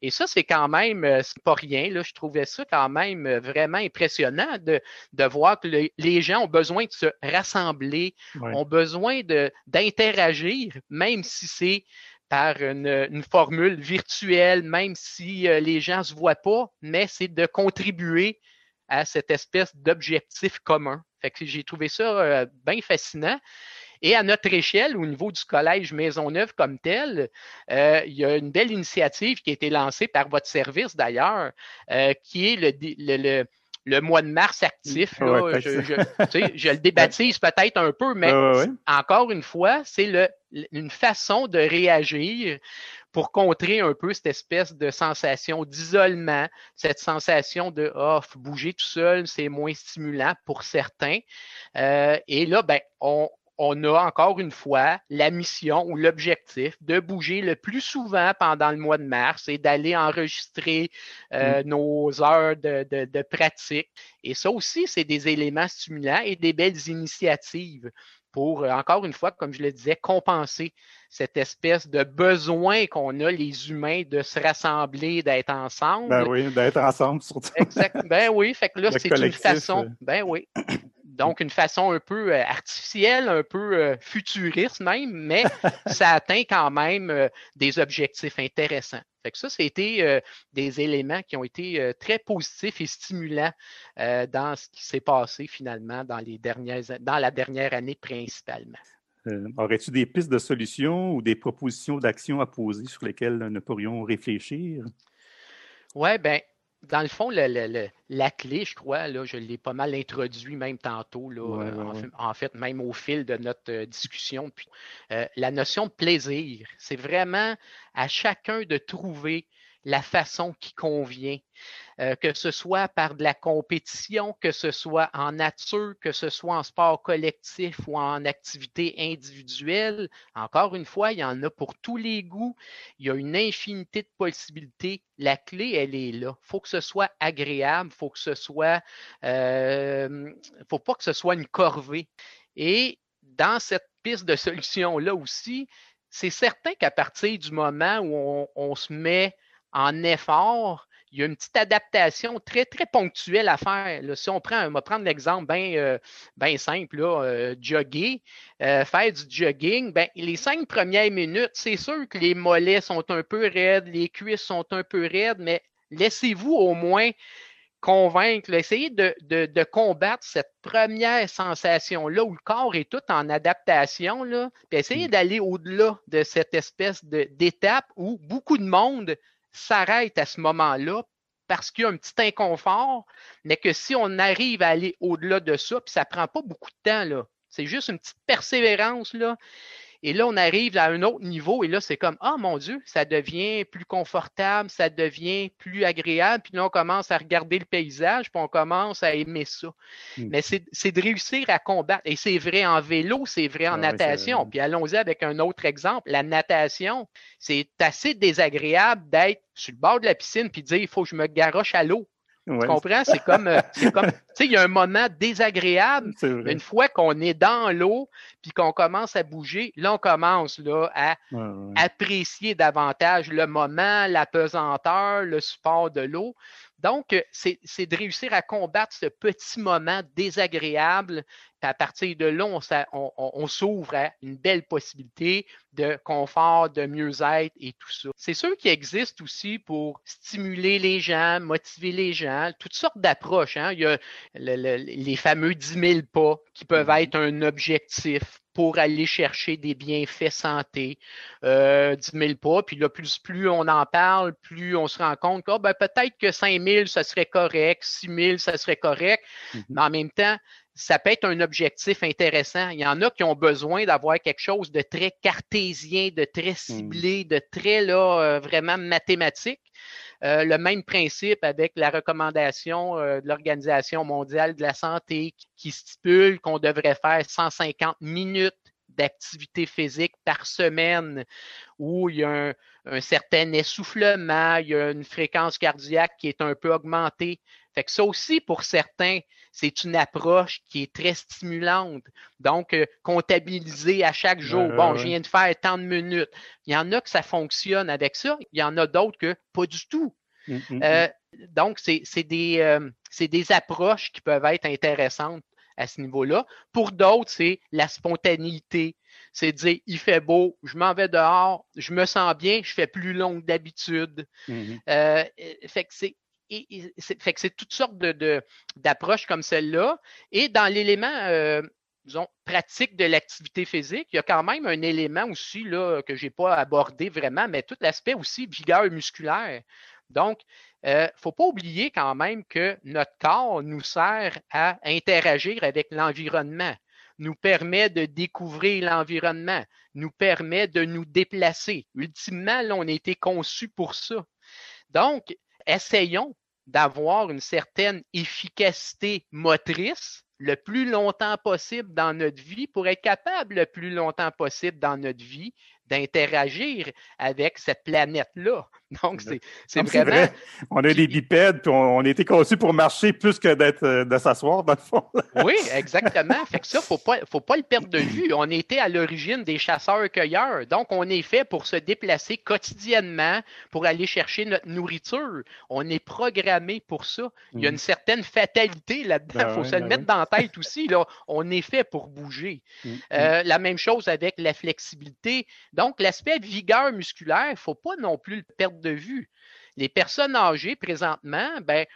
Et 0.00 0.10
ça, 0.10 0.26
c'est 0.26 0.44
quand 0.44 0.68
même, 0.68 1.04
euh, 1.04 1.22
c'est 1.22 1.42
pas 1.42 1.54
rien. 1.54 1.90
Là, 1.90 2.02
je 2.02 2.12
trouvais 2.12 2.44
ça 2.44 2.64
quand 2.64 2.88
même 2.88 3.26
euh, 3.26 3.40
vraiment 3.40 3.78
impressionnant 3.78 4.58
de, 4.60 4.80
de 5.12 5.24
voir 5.24 5.58
que 5.58 5.68
les 5.68 6.22
gens 6.22 6.42
ont 6.42 6.48
besoin 6.48 6.84
de 6.84 6.92
se 6.92 7.06
rassembler, 7.22 8.14
ont 8.40 8.64
besoin 8.64 9.22
d'interagir, 9.66 10.72
même 10.88 11.24
si 11.24 11.46
c'est 11.46 11.84
par 12.28 12.60
une, 12.62 12.86
une, 12.86 13.22
formule 13.22 13.80
virtuelle, 13.80 14.62
même 14.62 14.94
si 14.94 15.48
euh, 15.48 15.60
les 15.60 15.80
gens 15.80 15.98
ne 15.98 16.02
se 16.02 16.14
voient 16.14 16.34
pas, 16.34 16.66
mais 16.82 17.06
c'est 17.08 17.28
de 17.28 17.46
contribuer 17.46 18.38
à 18.86 19.04
cette 19.04 19.30
espèce 19.30 19.74
d'objectif 19.74 20.58
commun. 20.60 21.02
Fait 21.20 21.30
que 21.30 21.44
j'ai 21.44 21.64
trouvé 21.64 21.88
ça 21.88 22.46
bien 22.64 22.80
fascinant. 22.80 23.38
Et 24.02 24.14
à 24.14 24.22
notre 24.22 24.52
échelle, 24.52 24.96
au 24.96 25.06
niveau 25.06 25.32
du 25.32 25.44
collège 25.44 25.92
Maisonneuve 25.92 26.54
comme 26.54 26.78
tel, 26.78 27.28
euh, 27.70 28.02
il 28.06 28.14
y 28.14 28.24
a 28.24 28.36
une 28.36 28.50
belle 28.50 28.70
initiative 28.70 29.40
qui 29.42 29.50
a 29.50 29.52
été 29.52 29.70
lancée 29.70 30.08
par 30.08 30.28
votre 30.28 30.46
service 30.46 30.96
d'ailleurs, 30.96 31.52
euh, 31.90 32.12
qui 32.22 32.52
est 32.52 32.56
le, 32.56 32.72
le, 32.80 33.44
le, 33.84 34.00
mois 34.00 34.22
de 34.22 34.28
mars 34.28 34.62
actif. 34.62 35.14
je, 35.18 35.60
je, 35.60 36.50
je, 36.54 36.68
le 36.68 36.76
débaptise 36.78 37.38
peut-être 37.38 37.76
un 37.76 37.92
peu, 37.92 38.14
mais 38.14 38.32
encore 38.86 39.30
une 39.30 39.42
fois, 39.42 39.82
c'est 39.84 40.06
le, 40.06 40.28
une 40.72 40.90
façon 40.90 41.46
de 41.46 41.58
réagir 41.58 42.58
pour 43.12 43.32
contrer 43.32 43.80
un 43.80 43.94
peu 43.94 44.12
cette 44.12 44.26
espèce 44.26 44.74
de 44.74 44.90
sensation 44.90 45.64
d'isolement, 45.64 46.46
cette 46.76 46.98
sensation 46.98 47.70
de 47.70 47.90
oh, 47.94 48.20
bouger 48.36 48.74
tout 48.74 48.84
seul, 48.84 49.26
c'est 49.26 49.48
moins 49.48 49.74
stimulant 49.74 50.34
pour 50.44 50.62
certains. 50.62 51.18
Euh, 51.76 52.18
et 52.28 52.46
là, 52.46 52.62
ben, 52.62 52.80
on, 53.00 53.28
on 53.58 53.82
a 53.84 54.06
encore 54.06 54.38
une 54.38 54.52
fois 54.52 55.00
la 55.10 55.30
mission 55.30 55.84
ou 55.84 55.96
l'objectif 55.96 56.76
de 56.80 57.00
bouger 57.00 57.40
le 57.40 57.56
plus 57.56 57.80
souvent 57.80 58.32
pendant 58.38 58.70
le 58.70 58.76
mois 58.76 58.98
de 58.98 59.04
mars 59.04 59.48
et 59.48 59.58
d'aller 59.58 59.96
enregistrer 59.96 60.90
euh, 61.34 61.62
mm. 61.62 61.66
nos 61.66 62.22
heures 62.22 62.56
de, 62.56 62.86
de, 62.88 63.22
pratique. 63.22 63.90
Et 64.22 64.34
ça 64.34 64.50
aussi, 64.50 64.86
c'est 64.86 65.04
des 65.04 65.28
éléments 65.28 65.66
stimulants 65.66 66.20
et 66.24 66.36
des 66.36 66.52
belles 66.52 66.88
initiatives 66.88 67.90
pour, 68.30 68.62
euh, 68.62 68.70
encore 68.70 69.04
une 69.04 69.12
fois, 69.12 69.32
comme 69.32 69.52
je 69.52 69.62
le 69.62 69.72
disais, 69.72 69.96
compenser 69.96 70.72
cette 71.10 71.36
espèce 71.36 71.88
de 71.88 72.04
besoin 72.04 72.86
qu'on 72.86 73.18
a, 73.20 73.30
les 73.32 73.70
humains, 73.70 74.02
de 74.08 74.22
se 74.22 74.38
rassembler, 74.38 75.22
d'être 75.22 75.50
ensemble. 75.50 76.10
Ben 76.10 76.24
oui, 76.28 76.48
d'être 76.52 76.76
ensemble 76.76 77.22
surtout. 77.22 77.50
Exact. 77.56 77.96
Ben 78.06 78.30
oui, 78.32 78.54
fait 78.54 78.68
que 78.68 78.80
là, 78.80 78.90
c'est 78.92 79.08
une 79.08 79.32
façon. 79.32 79.84
Euh. 79.86 79.88
Ben 80.00 80.22
oui. 80.24 80.46
Donc, 81.18 81.40
une 81.40 81.50
façon 81.50 81.90
un 81.90 81.98
peu 81.98 82.32
euh, 82.32 82.42
artificielle, 82.44 83.28
un 83.28 83.42
peu 83.42 83.76
euh, 83.76 83.96
futuriste 84.00 84.80
même, 84.80 85.10
mais 85.10 85.42
ça 85.86 86.10
atteint 86.10 86.44
quand 86.48 86.70
même 86.70 87.10
euh, 87.10 87.28
des 87.56 87.80
objectifs 87.80 88.38
intéressants. 88.38 89.02
Fait 89.24 89.32
que 89.32 89.38
ça, 89.38 89.50
c'était 89.50 90.22
des 90.52 90.80
éléments 90.80 91.22
qui 91.22 91.36
ont 91.36 91.42
été 91.42 91.92
très 91.98 92.20
positifs 92.20 92.80
et 92.80 92.86
stimulants 92.86 93.52
dans 93.96 94.54
ce 94.56 94.68
qui 94.68 94.86
s'est 94.86 95.00
passé 95.00 95.48
finalement 95.48 96.04
dans, 96.04 96.18
les 96.18 96.38
dernières, 96.38 96.82
dans 97.00 97.18
la 97.18 97.32
dernière 97.32 97.74
année 97.74 97.98
principalement. 98.00 98.78
Aurais-tu 99.56 99.90
des 99.90 100.06
pistes 100.06 100.30
de 100.30 100.38
solutions 100.38 101.14
ou 101.14 101.20
des 101.20 101.34
propositions 101.34 101.98
d'action 101.98 102.40
à 102.40 102.46
poser 102.46 102.86
sur 102.86 103.04
lesquelles 103.04 103.38
nous 103.38 103.60
pourrions 103.60 104.04
réfléchir? 104.04 104.84
Oui, 105.96 106.16
bien, 106.18 106.38
dans 106.82 107.00
le 107.02 107.08
fond, 107.08 107.30
la 107.30 108.30
clé, 108.30 108.64
je 108.64 108.74
crois, 108.74 109.08
là, 109.08 109.24
je 109.24 109.36
l'ai 109.36 109.58
pas 109.58 109.72
mal 109.72 109.94
introduit 109.94 110.56
même 110.56 110.78
tantôt, 110.78 111.30
là, 111.30 111.70
en, 112.16 112.34
fait, 112.34 112.54
même 112.54 112.80
au 112.80 112.92
fil 112.92 113.24
de 113.24 113.36
notre 113.36 113.72
euh, 113.72 113.86
discussion. 113.86 114.50
Puis, 114.50 114.68
euh, 115.12 115.26
la 115.36 115.50
notion 115.50 115.86
de 115.86 115.90
plaisir, 115.90 116.66
c'est 116.78 116.96
vraiment 116.96 117.56
à 117.94 118.08
chacun 118.08 118.62
de 118.62 118.78
trouver 118.78 119.46
la 119.88 120.02
façon 120.02 120.54
qui 120.60 120.74
convient, 120.74 121.38
euh, 121.98 122.14
que 122.14 122.34
ce 122.34 122.50
soit 122.50 122.88
par 122.88 123.14
de 123.14 123.22
la 123.22 123.32
compétition, 123.32 124.36
que 124.38 124.52
ce 124.52 124.70
soit 124.70 125.08
en 125.14 125.32
nature, 125.32 125.94
que 126.02 126.12
ce 126.12 126.28
soit 126.28 126.58
en 126.58 126.62
sport 126.62 127.00
collectif 127.02 127.78
ou 127.88 127.96
en 127.96 128.26
activité 128.26 128.94
individuelle. 128.98 130.10
Encore 130.34 130.76
une 130.76 130.84
fois, 130.84 131.12
il 131.12 131.20
y 131.20 131.24
en 131.24 131.42
a 131.42 131.48
pour 131.48 131.74
tous 131.74 131.96
les 131.96 132.22
goûts. 132.22 132.54
Il 132.98 133.06
y 133.06 133.10
a 133.10 133.14
une 133.14 133.34
infinité 133.34 134.02
de 134.02 134.10
possibilités. 134.18 135.02
La 135.16 135.38
clé, 135.38 135.72
elle 135.72 135.94
est 135.94 136.12
là. 136.12 136.36
Il 136.38 136.46
faut 136.46 136.60
que 136.60 136.68
ce 136.68 136.82
soit 136.82 137.10
agréable, 137.18 137.88
il 137.90 137.96
faut 137.96 138.10
que 138.10 138.18
ce 138.18 138.34
soit, 138.34 138.82
euh, 139.24 140.30
faut 140.68 140.78
pas 140.78 140.94
que 140.96 141.04
ce 141.04 141.14
soit 141.14 141.32
une 141.32 141.46
corvée. 141.46 142.10
Et 142.56 142.98
dans 143.22 143.58
cette 143.58 143.88
piste 144.02 144.26
de 144.26 144.36
solution-là 144.36 145.14
aussi, 145.14 145.66
c'est 146.10 146.30
certain 146.30 146.74
qu'à 146.74 146.90
partir 146.90 147.38
du 147.38 147.52
moment 147.52 148.00
où 148.00 148.46
on 148.54 148.74
se 148.74 148.92
met 148.92 149.34
en 149.72 150.02
effort, 150.02 150.88
il 151.12 151.20
y 151.20 151.22
a 151.22 151.26
une 151.26 151.36
petite 151.36 151.56
adaptation 151.56 152.38
très, 152.40 152.64
très 152.64 152.86
ponctuelle 152.86 153.48
à 153.48 153.56
faire. 153.56 154.02
Si 154.16 154.30
on 154.30 154.40
prend, 154.40 154.66
on 154.66 154.70
va 154.70 154.82
prendre 154.82 155.04
l'exemple 155.04 155.46
bien 155.46 155.98
ben 156.36 156.58
simple, 156.58 156.98
là, 156.98 157.22
euh, 157.22 157.54
jogger, 157.60 158.22
euh, 158.62 158.84
faire 158.84 159.12
du 159.12 159.22
jogging, 159.28 159.92
ben, 159.92 160.08
les 160.14 160.36
cinq 160.36 160.66
premières 160.68 161.10
minutes, 161.10 161.50
c'est 161.54 161.76
sûr 161.76 162.08
que 162.08 162.18
les 162.18 162.34
mollets 162.34 162.80
sont 162.80 163.04
un 163.10 163.22
peu 163.22 163.48
raides, 163.48 163.88
les 163.88 164.08
cuisses 164.08 164.42
sont 164.42 164.66
un 164.70 164.82
peu 164.82 165.06
raides, 165.06 165.38
mais 165.38 165.62
laissez-vous 165.90 166.52
au 166.52 166.74
moins 166.74 167.10
convaincre, 167.80 168.52
essayez 168.52 168.90
de, 168.90 169.14
de, 169.22 169.64
combattre 169.64 170.24
cette 170.24 170.50
première 170.62 171.30
sensation-là 171.30 172.24
où 172.24 172.32
le 172.32 172.38
corps 172.42 172.74
est 172.74 172.90
tout 172.90 173.00
en 173.08 173.28
adaptation, 173.30 174.24
là, 174.24 174.50
puis 174.68 174.80
essayez 174.80 175.06
mmh. 175.06 175.10
d'aller 175.10 175.40
au-delà 175.40 175.98
de 176.08 176.24
cette 176.24 176.54
espèce 176.54 177.04
d'étape 177.04 177.86
où 177.96 178.18
beaucoup 178.18 178.58
de 178.58 178.64
monde 178.64 179.16
s'arrête 179.52 180.18
à 180.18 180.26
ce 180.26 180.40
moment-là 180.40 181.02
parce 181.46 181.70
qu'il 181.70 181.82
y 181.82 181.86
a 181.86 181.90
un 181.90 181.96
petit 181.96 182.14
inconfort, 182.18 183.06
mais 183.44 183.56
que 183.56 183.72
si 183.72 183.96
on 183.96 184.18
arrive 184.18 184.62
à 184.62 184.68
aller 184.68 184.96
au-delà 185.00 185.40
de 185.40 185.56
ça, 185.56 185.80
puis 185.80 185.92
ça 185.92 186.04
prend 186.04 186.28
pas 186.28 186.42
beaucoup 186.42 186.70
de 186.70 186.90
temps, 186.90 187.04
là. 187.04 187.26
C'est 187.48 187.66
juste 187.66 187.88
une 187.88 187.98
petite 187.98 188.20
persévérance, 188.26 189.14
là. 189.14 189.36
Et 190.02 190.12
là, 190.12 190.26
on 190.26 190.36
arrive 190.36 190.76
à 190.76 190.84
un 190.86 191.02
autre 191.02 191.24
niveau 191.24 191.64
et 191.64 191.68
là, 191.68 191.80
c'est 191.80 191.96
comme, 191.96 192.16
ah 192.20 192.36
mon 192.38 192.58
Dieu, 192.58 192.80
ça 192.84 193.04
devient 193.04 193.64
plus 193.64 193.84
confortable, 193.84 194.70
ça 194.70 194.90
devient 194.90 195.50
plus 195.58 195.84
agréable. 195.84 196.44
Puis 196.44 196.52
là, 196.54 196.66
on 196.66 196.68
commence 196.68 197.10
à 197.10 197.18
regarder 197.18 197.58
le 197.58 197.64
paysage, 197.64 198.30
puis 198.30 198.40
on 198.40 198.46
commence 198.46 199.02
à 199.02 199.14
aimer 199.14 199.44
ça. 199.44 199.68
Hmm. 200.16 200.28
Mais 200.30 200.42
c'est 200.42 200.92
de 200.92 201.02
réussir 201.02 201.44
à 201.48 201.58
combattre. 201.58 202.02
Et 202.04 202.14
c'est 202.14 202.38
vrai 202.38 202.64
en 202.64 202.80
vélo, 202.80 203.26
c'est 203.26 203.48
vrai 203.48 203.66
en 203.66 203.74
ah 203.74 203.92
natation. 203.92 204.46
puis 204.46 204.60
allons-y 204.60 204.96
avec 204.96 205.22
un 205.22 205.38
autre 205.40 205.64
exemple. 205.64 206.10
La 206.10 206.22
natation, 206.22 207.08
c'est 207.40 207.68
assez 207.80 208.14
désagréable 208.14 209.02
d'être 209.10 209.42
sur 209.54 209.72
le 209.72 209.78
bord 209.78 210.00
de 210.00 210.06
la 210.06 210.14
piscine 210.14 210.48
puis 210.48 210.62
dire, 210.62 210.78
il 210.78 210.88
faut 210.88 211.02
que 211.02 211.08
je 211.08 211.16
me 211.16 211.26
garoche 211.26 211.74
à 211.74 211.82
l'eau. 211.82 212.08
Tu 212.48 212.66
comprends? 212.66 213.02
C'est 213.04 213.22
comme, 213.24 213.46
euh, 213.46 213.60
comme 213.92 214.06
tu 214.06 214.18
sais, 214.34 214.44
il 214.46 214.52
y 214.52 214.56
a 214.56 214.62
un 214.62 214.68
moment 214.68 215.06
désagréable. 215.20 216.12
Une 216.22 216.60
fois 216.60 216.88
qu'on 216.88 217.20
est 217.20 217.34
dans 217.34 217.70
l'eau, 217.72 218.08
puis 218.42 218.52
qu'on 218.52 218.72
commence 218.72 219.16
à 219.16 219.22
bouger, 219.22 219.72
là, 219.76 219.94
on 219.94 219.98
commence 219.98 220.58
là, 220.58 220.90
à 220.94 221.16
apprécier 221.76 222.54
davantage 222.54 223.30
le 223.30 223.46
moment, 223.46 224.06
la 224.06 224.26
pesanteur, 224.26 225.22
le 225.22 225.40
support 225.40 225.90
de 225.90 226.00
l'eau. 226.00 226.34
Donc, 226.80 227.12
euh, 227.12 227.22
c'est 227.32 227.86
de 227.86 227.96
réussir 227.96 228.32
à 228.32 228.42
combattre 228.42 228.94
ce 228.94 229.06
petit 229.06 229.60
moment 229.60 230.02
désagréable. 230.14 231.24
à 231.60 231.74
partir 231.74 232.14
de 232.16 232.26
là, 232.26 232.46
on, 232.92 233.46
s'ouvre 233.48 233.96
à 233.96 234.12
une 234.22 234.36
belle 234.36 234.62
possibilité 234.62 235.44
de 235.72 235.98
confort, 236.04 236.70
de 236.70 236.86
mieux-être 236.86 237.52
et 237.58 237.72
tout 237.72 237.90
ça. 237.90 238.10
C'est 238.16 238.34
sûr 238.34 238.56
qu'il 238.56 238.70
existe 238.70 239.20
aussi 239.20 239.58
pour 239.58 240.00
stimuler 240.04 240.78
les 240.78 241.00
gens, 241.00 241.40
motiver 241.40 241.90
les 241.90 242.12
gens, 242.12 242.52
toutes 242.60 242.74
sortes 242.74 242.98
d'approches. 242.98 243.56
Hein. 243.56 243.72
Il 243.72 243.80
y 243.80 243.86
a 243.86 243.98
les 244.34 245.16
fameux 245.16 245.54
10 245.54 245.80
000 245.80 246.00
pas 246.12 246.36
qui 246.54 246.64
peuvent 246.64 246.88
mm-hmm. 246.88 247.02
être 247.02 247.18
un 247.18 247.42
objectif 247.42 248.40
pour 248.58 248.80
aller 248.80 249.06
chercher 249.06 249.56
des 249.56 249.76
bienfaits 249.76 250.32
santé, 250.32 250.98
euh, 251.44 251.94
10 251.94 252.10
000 252.12 252.34
pas. 252.34 252.64
Puis 252.64 252.74
là, 252.74 252.88
plus, 252.88 253.16
plus 253.16 253.48
on 253.48 253.68
en 253.68 253.86
parle, 253.86 254.34
plus 254.34 254.76
on 254.76 254.88
se 254.88 254.98
rend 254.98 255.14
compte 255.14 255.44
que 255.44 255.52
oh, 255.52 255.60
ben, 255.60 255.74
peut-être 255.78 256.18
que 256.20 256.32
5 256.32 256.60
000, 256.60 256.86
ça 256.86 257.04
serait 257.04 257.26
correct, 257.26 257.84
6 257.84 258.08
000, 258.12 258.38
ça 258.38 258.58
serait 258.58 258.74
correct. 258.74 259.22
Mm-hmm. 259.54 259.64
Mais 259.68 259.80
en 259.80 259.90
même 259.90 260.10
temps, 260.10 260.36
ça 260.74 260.98
peut 260.98 261.10
être 261.10 261.24
un 261.24 261.40
objectif 261.40 262.02
intéressant. 262.02 262.70
Il 262.70 262.80
y 262.80 262.86
en 262.86 263.00
a 263.00 263.10
qui 263.10 263.22
ont 263.22 263.36
besoin 263.36 263.84
d'avoir 263.84 264.18
quelque 264.18 264.40
chose 264.40 264.72
de 264.72 264.82
très 264.82 265.12
cartésien, 265.22 266.08
de 266.08 266.24
très 266.24 266.50
mm. 266.50 266.56
ciblé, 266.56 267.24
de 267.24 267.40
très 267.52 267.82
là, 267.82 268.20
euh, 268.20 268.40
vraiment 268.40 268.76
mathématique. 268.76 269.60
Le 270.20 270.56
même 270.56 270.82
principe 270.82 271.44
avec 271.44 271.72
la 271.76 271.90
recommandation 271.90 272.96
de 272.96 273.22
l'Organisation 273.24 274.04
mondiale 274.04 274.54
de 274.54 274.62
la 274.62 274.74
santé 274.74 275.34
qui 275.56 275.70
stipule 275.70 276.40
qu'on 276.40 276.58
devrait 276.58 276.96
faire 277.00 277.22
150 277.28 277.96
minutes 278.00 278.54
d'activité 278.88 279.66
physique 279.66 280.14
par 280.24 280.46
semaine 280.46 281.24
où 281.78 282.08
il 282.08 282.16
y 282.16 282.24
a 282.24 282.54
un, 282.84 283.00
certain 283.00 283.52
essoufflement, 283.52 284.56
il 284.56 284.68
y 284.68 284.74
a 284.74 284.90
une 284.90 285.04
fréquence 285.04 285.58
cardiaque 285.58 286.12
qui 286.18 286.28
est 286.28 286.40
un 286.40 286.54
peu 286.54 286.72
augmentée. 286.72 287.40
Fait 287.78 287.84
que 287.84 287.92
ça 287.92 288.02
aussi, 288.02 288.40
pour 288.40 288.64
certains, 288.64 289.20
c'est 289.52 289.84
une 289.84 289.94
approche 289.94 290.62
qui 290.66 290.82
est 290.82 290.92
très 290.92 291.14
stimulante. 291.14 292.02
Donc, 292.40 292.72
euh, 292.74 292.86
comptabiliser 293.04 294.02
à 294.02 294.12
chaque 294.12 294.40
jour, 294.40 294.68
bon, 294.70 294.96
je 294.96 295.04
viens 295.06 295.20
de 295.20 295.28
faire 295.28 295.54
tant 295.60 295.78
de 295.78 295.84
minutes. 295.84 296.28
Il 296.66 296.72
y 296.72 296.76
en 296.76 296.90
a 296.90 297.00
que 297.00 297.08
ça 297.08 297.22
fonctionne 297.22 297.88
avec 297.88 298.16
ça, 298.16 298.36
il 298.50 298.58
y 298.58 298.64
en 298.64 298.76
a 298.78 298.88
d'autres 298.88 299.16
que 299.16 299.36
pas 299.52 299.66
du 299.66 299.86
tout. 299.86 300.12
Hum, 300.48 300.60
hum, 300.70 300.82
euh, 300.82 301.06
hum. 301.06 301.46
donc, 301.50 301.78
c'est 301.78 302.24
des, 302.24 302.58
euh, 302.58 302.90
des 303.20 303.52
approches 303.52 304.10
qui 304.10 304.22
peuvent 304.22 304.44
être 304.46 304.66
intéressantes 304.66 305.44
à 305.76 305.86
ce 305.86 306.00
niveau-là. 306.00 306.46
Pour 306.72 306.90
d'autres, 306.90 307.30
c'est 307.30 307.60
la 307.70 307.86
spontanéité. 307.86 308.96
C'est 309.32 309.52
dire, 309.52 309.78
il 309.86 309.98
fait 310.00 310.18
beau, 310.18 310.58
je 310.64 310.76
m'en 310.76 310.94
vais 310.94 311.06
dehors, 311.06 311.64
je 311.76 311.92
me 311.92 312.06
sens 312.06 312.36
bien, 312.36 312.60
je 312.64 312.74
fais 312.74 312.88
plus 312.88 313.12
long 313.12 313.40
que 313.40 313.46
d'habitude. 313.46 314.26
Euh, 314.48 315.24
fait 315.68 315.84
que 315.84 315.94
c'est 316.98 317.22
fait 317.22 317.32
que 317.32 317.40
c'est 317.40 317.54
toutes 317.54 317.72
sortes 317.72 317.98
de, 317.98 318.42
d'approches 318.76 319.26
comme 319.26 319.42
celle-là. 319.42 319.98
Et 320.32 320.48
dans 320.48 320.72
l'élément, 320.72 321.12
euh, 321.26 321.62
disons, 322.04 322.26
pratique 322.44 322.96
de 322.96 323.04
l'activité 323.04 323.64
physique, 323.64 324.08
il 324.12 324.16
y 324.16 324.18
a 324.18 324.22
quand 324.22 324.42
même 324.42 324.66
un 324.66 324.82
élément 324.82 325.24
aussi 325.24 325.64
là, 325.64 326.02
que 326.02 326.14
je 326.14 326.26
n'ai 326.26 326.30
pas 326.30 326.54
abordé 326.54 327.08
vraiment, 327.08 327.48
mais 327.48 327.62
tout 327.62 327.76
l'aspect 327.80 328.14
aussi 328.14 328.46
vigueur 328.46 328.90
musculaire. 328.90 329.62
Donc, 330.10 330.40
il 330.84 330.90
euh, 330.90 331.04
ne 331.04 331.10
faut 331.16 331.32
pas 331.32 331.44
oublier 331.44 331.90
quand 331.90 332.14
même 332.14 332.44
que 332.44 332.78
notre 332.84 333.16
corps 333.20 333.62
nous 333.62 333.82
sert 333.82 334.38
à 334.50 334.78
interagir 334.84 335.62
avec 335.64 335.88
l'environnement, 335.90 336.74
nous 337.18 337.34
permet 337.34 337.90
de 337.90 338.06
découvrir 338.06 338.84
l'environnement, 338.84 339.64
nous 339.94 340.10
permet 340.10 340.68
de 340.68 340.84
nous 340.84 341.04
déplacer. 341.04 341.86
Ultimement, 341.94 342.62
on 342.70 342.88
a 342.88 342.92
été 342.92 343.16
conçu 343.16 343.68
pour 343.68 343.94
ça. 343.94 344.24
Donc, 344.90 345.36
essayons 345.68 346.34
d'avoir 346.66 347.30
une 347.30 347.40
certaine 347.40 348.02
efficacité 348.12 349.26
motrice 349.30 350.24
le 350.38 350.56
plus 350.56 350.88
longtemps 350.88 351.36
possible 351.42 351.92
dans 351.94 352.16
notre 352.16 352.42
vie 352.42 352.66
pour 352.66 352.86
être 352.86 353.00
capable 353.00 353.56
le 353.56 353.66
plus 353.66 353.90
longtemps 353.90 354.30
possible 354.30 354.78
dans 354.78 354.96
notre 354.96 355.24
vie 355.24 355.52
d'interagir 355.86 356.90
avec 357.18 357.58
cette 357.58 357.82
planète-là. 357.84 358.68
Donc, 359.02 359.22
c'est 359.66 359.82
vraiment. 359.82 360.10
Vrai. 360.10 360.32
On 360.70 360.78
a 360.78 360.94
des 360.94 361.06
bipèdes, 361.06 361.60
puis 361.62 361.70
on, 361.70 362.00
a 362.00 362.08
été 362.08 362.24
conçus 362.24 362.56
pour 362.56 362.72
marcher 362.72 363.12
plus 363.12 363.38
que 363.38 363.52
d'être 363.54 363.82
euh, 363.82 364.04
de 364.04 364.16
s'asseoir, 364.16 364.64
dans 364.64 364.72
le 364.72 364.78
fond. 364.78 365.04
oui, 365.44 365.54
exactement. 365.74 366.44
Fait 366.46 366.58
que 366.58 366.66
ça, 366.66 366.80
faut 366.80 366.96
pas, 366.96 367.18
faut 367.30 367.40
pas 367.40 367.56
le 367.56 367.62
perdre 367.62 367.88
de 367.88 367.98
vue. 367.98 368.32
On 368.32 368.48
était 368.50 368.78
à 368.78 368.88
l'origine 368.88 369.44
des 369.44 369.58
chasseurs-cueilleurs. 369.58 370.66
Donc, 370.66 370.86
on 370.90 371.08
est 371.08 371.22
fait 371.22 371.44
pour 371.44 371.66
se 371.66 371.76
déplacer 371.76 372.38
quotidiennement, 372.38 373.40
pour 373.70 373.84
aller 373.84 374.06
chercher 374.06 374.46
notre 374.46 374.68
nourriture. 374.68 375.42
On 375.68 375.88
est 375.88 376.02
programmé 376.02 376.80
pour 376.80 377.04
ça. 377.04 377.30
Il 377.52 377.60
y 377.60 377.66
a 377.66 377.68
une 377.68 377.74
mm. 377.74 377.78
certaine 377.78 378.22
fatalité 378.22 379.04
là-dedans. 379.04 379.40
Il 379.40 379.46
ben 379.46 379.54
faut 379.54 379.64
se 379.64 379.74
le 379.74 379.82
ben 379.82 379.88
mettre 379.88 380.04
dans 380.04 380.18
la 380.18 380.26
tête 380.26 380.56
aussi. 380.56 380.88
Là. 380.88 381.04
On 381.26 381.50
est 381.50 381.62
fait 381.62 381.84
pour 381.84 382.06
bouger. 382.06 382.62
Mm, 382.84 382.88
euh, 383.12 383.42
mm. 383.42 383.46
la 383.46 383.58
même 383.58 383.78
chose 383.78 384.08
avec 384.08 384.36
la 384.38 384.54
flexibilité. 384.54 385.46
Donc, 385.74 386.00
l'aspect 386.00 386.38
vigueur 386.38 386.92
musculaire, 386.92 387.48
il 387.48 387.52
ne 387.52 387.56
faut 387.56 387.74
pas 387.74 387.96
non 387.98 388.16
plus 388.16 388.36
le 388.36 388.54
perdre 388.56 388.77
de 388.80 388.90
vue. 388.90 389.30
Les 389.76 389.88
personnes 389.88 390.36
âgées, 390.36 390.76
présentement, 390.76 391.50
ben, 391.62 391.86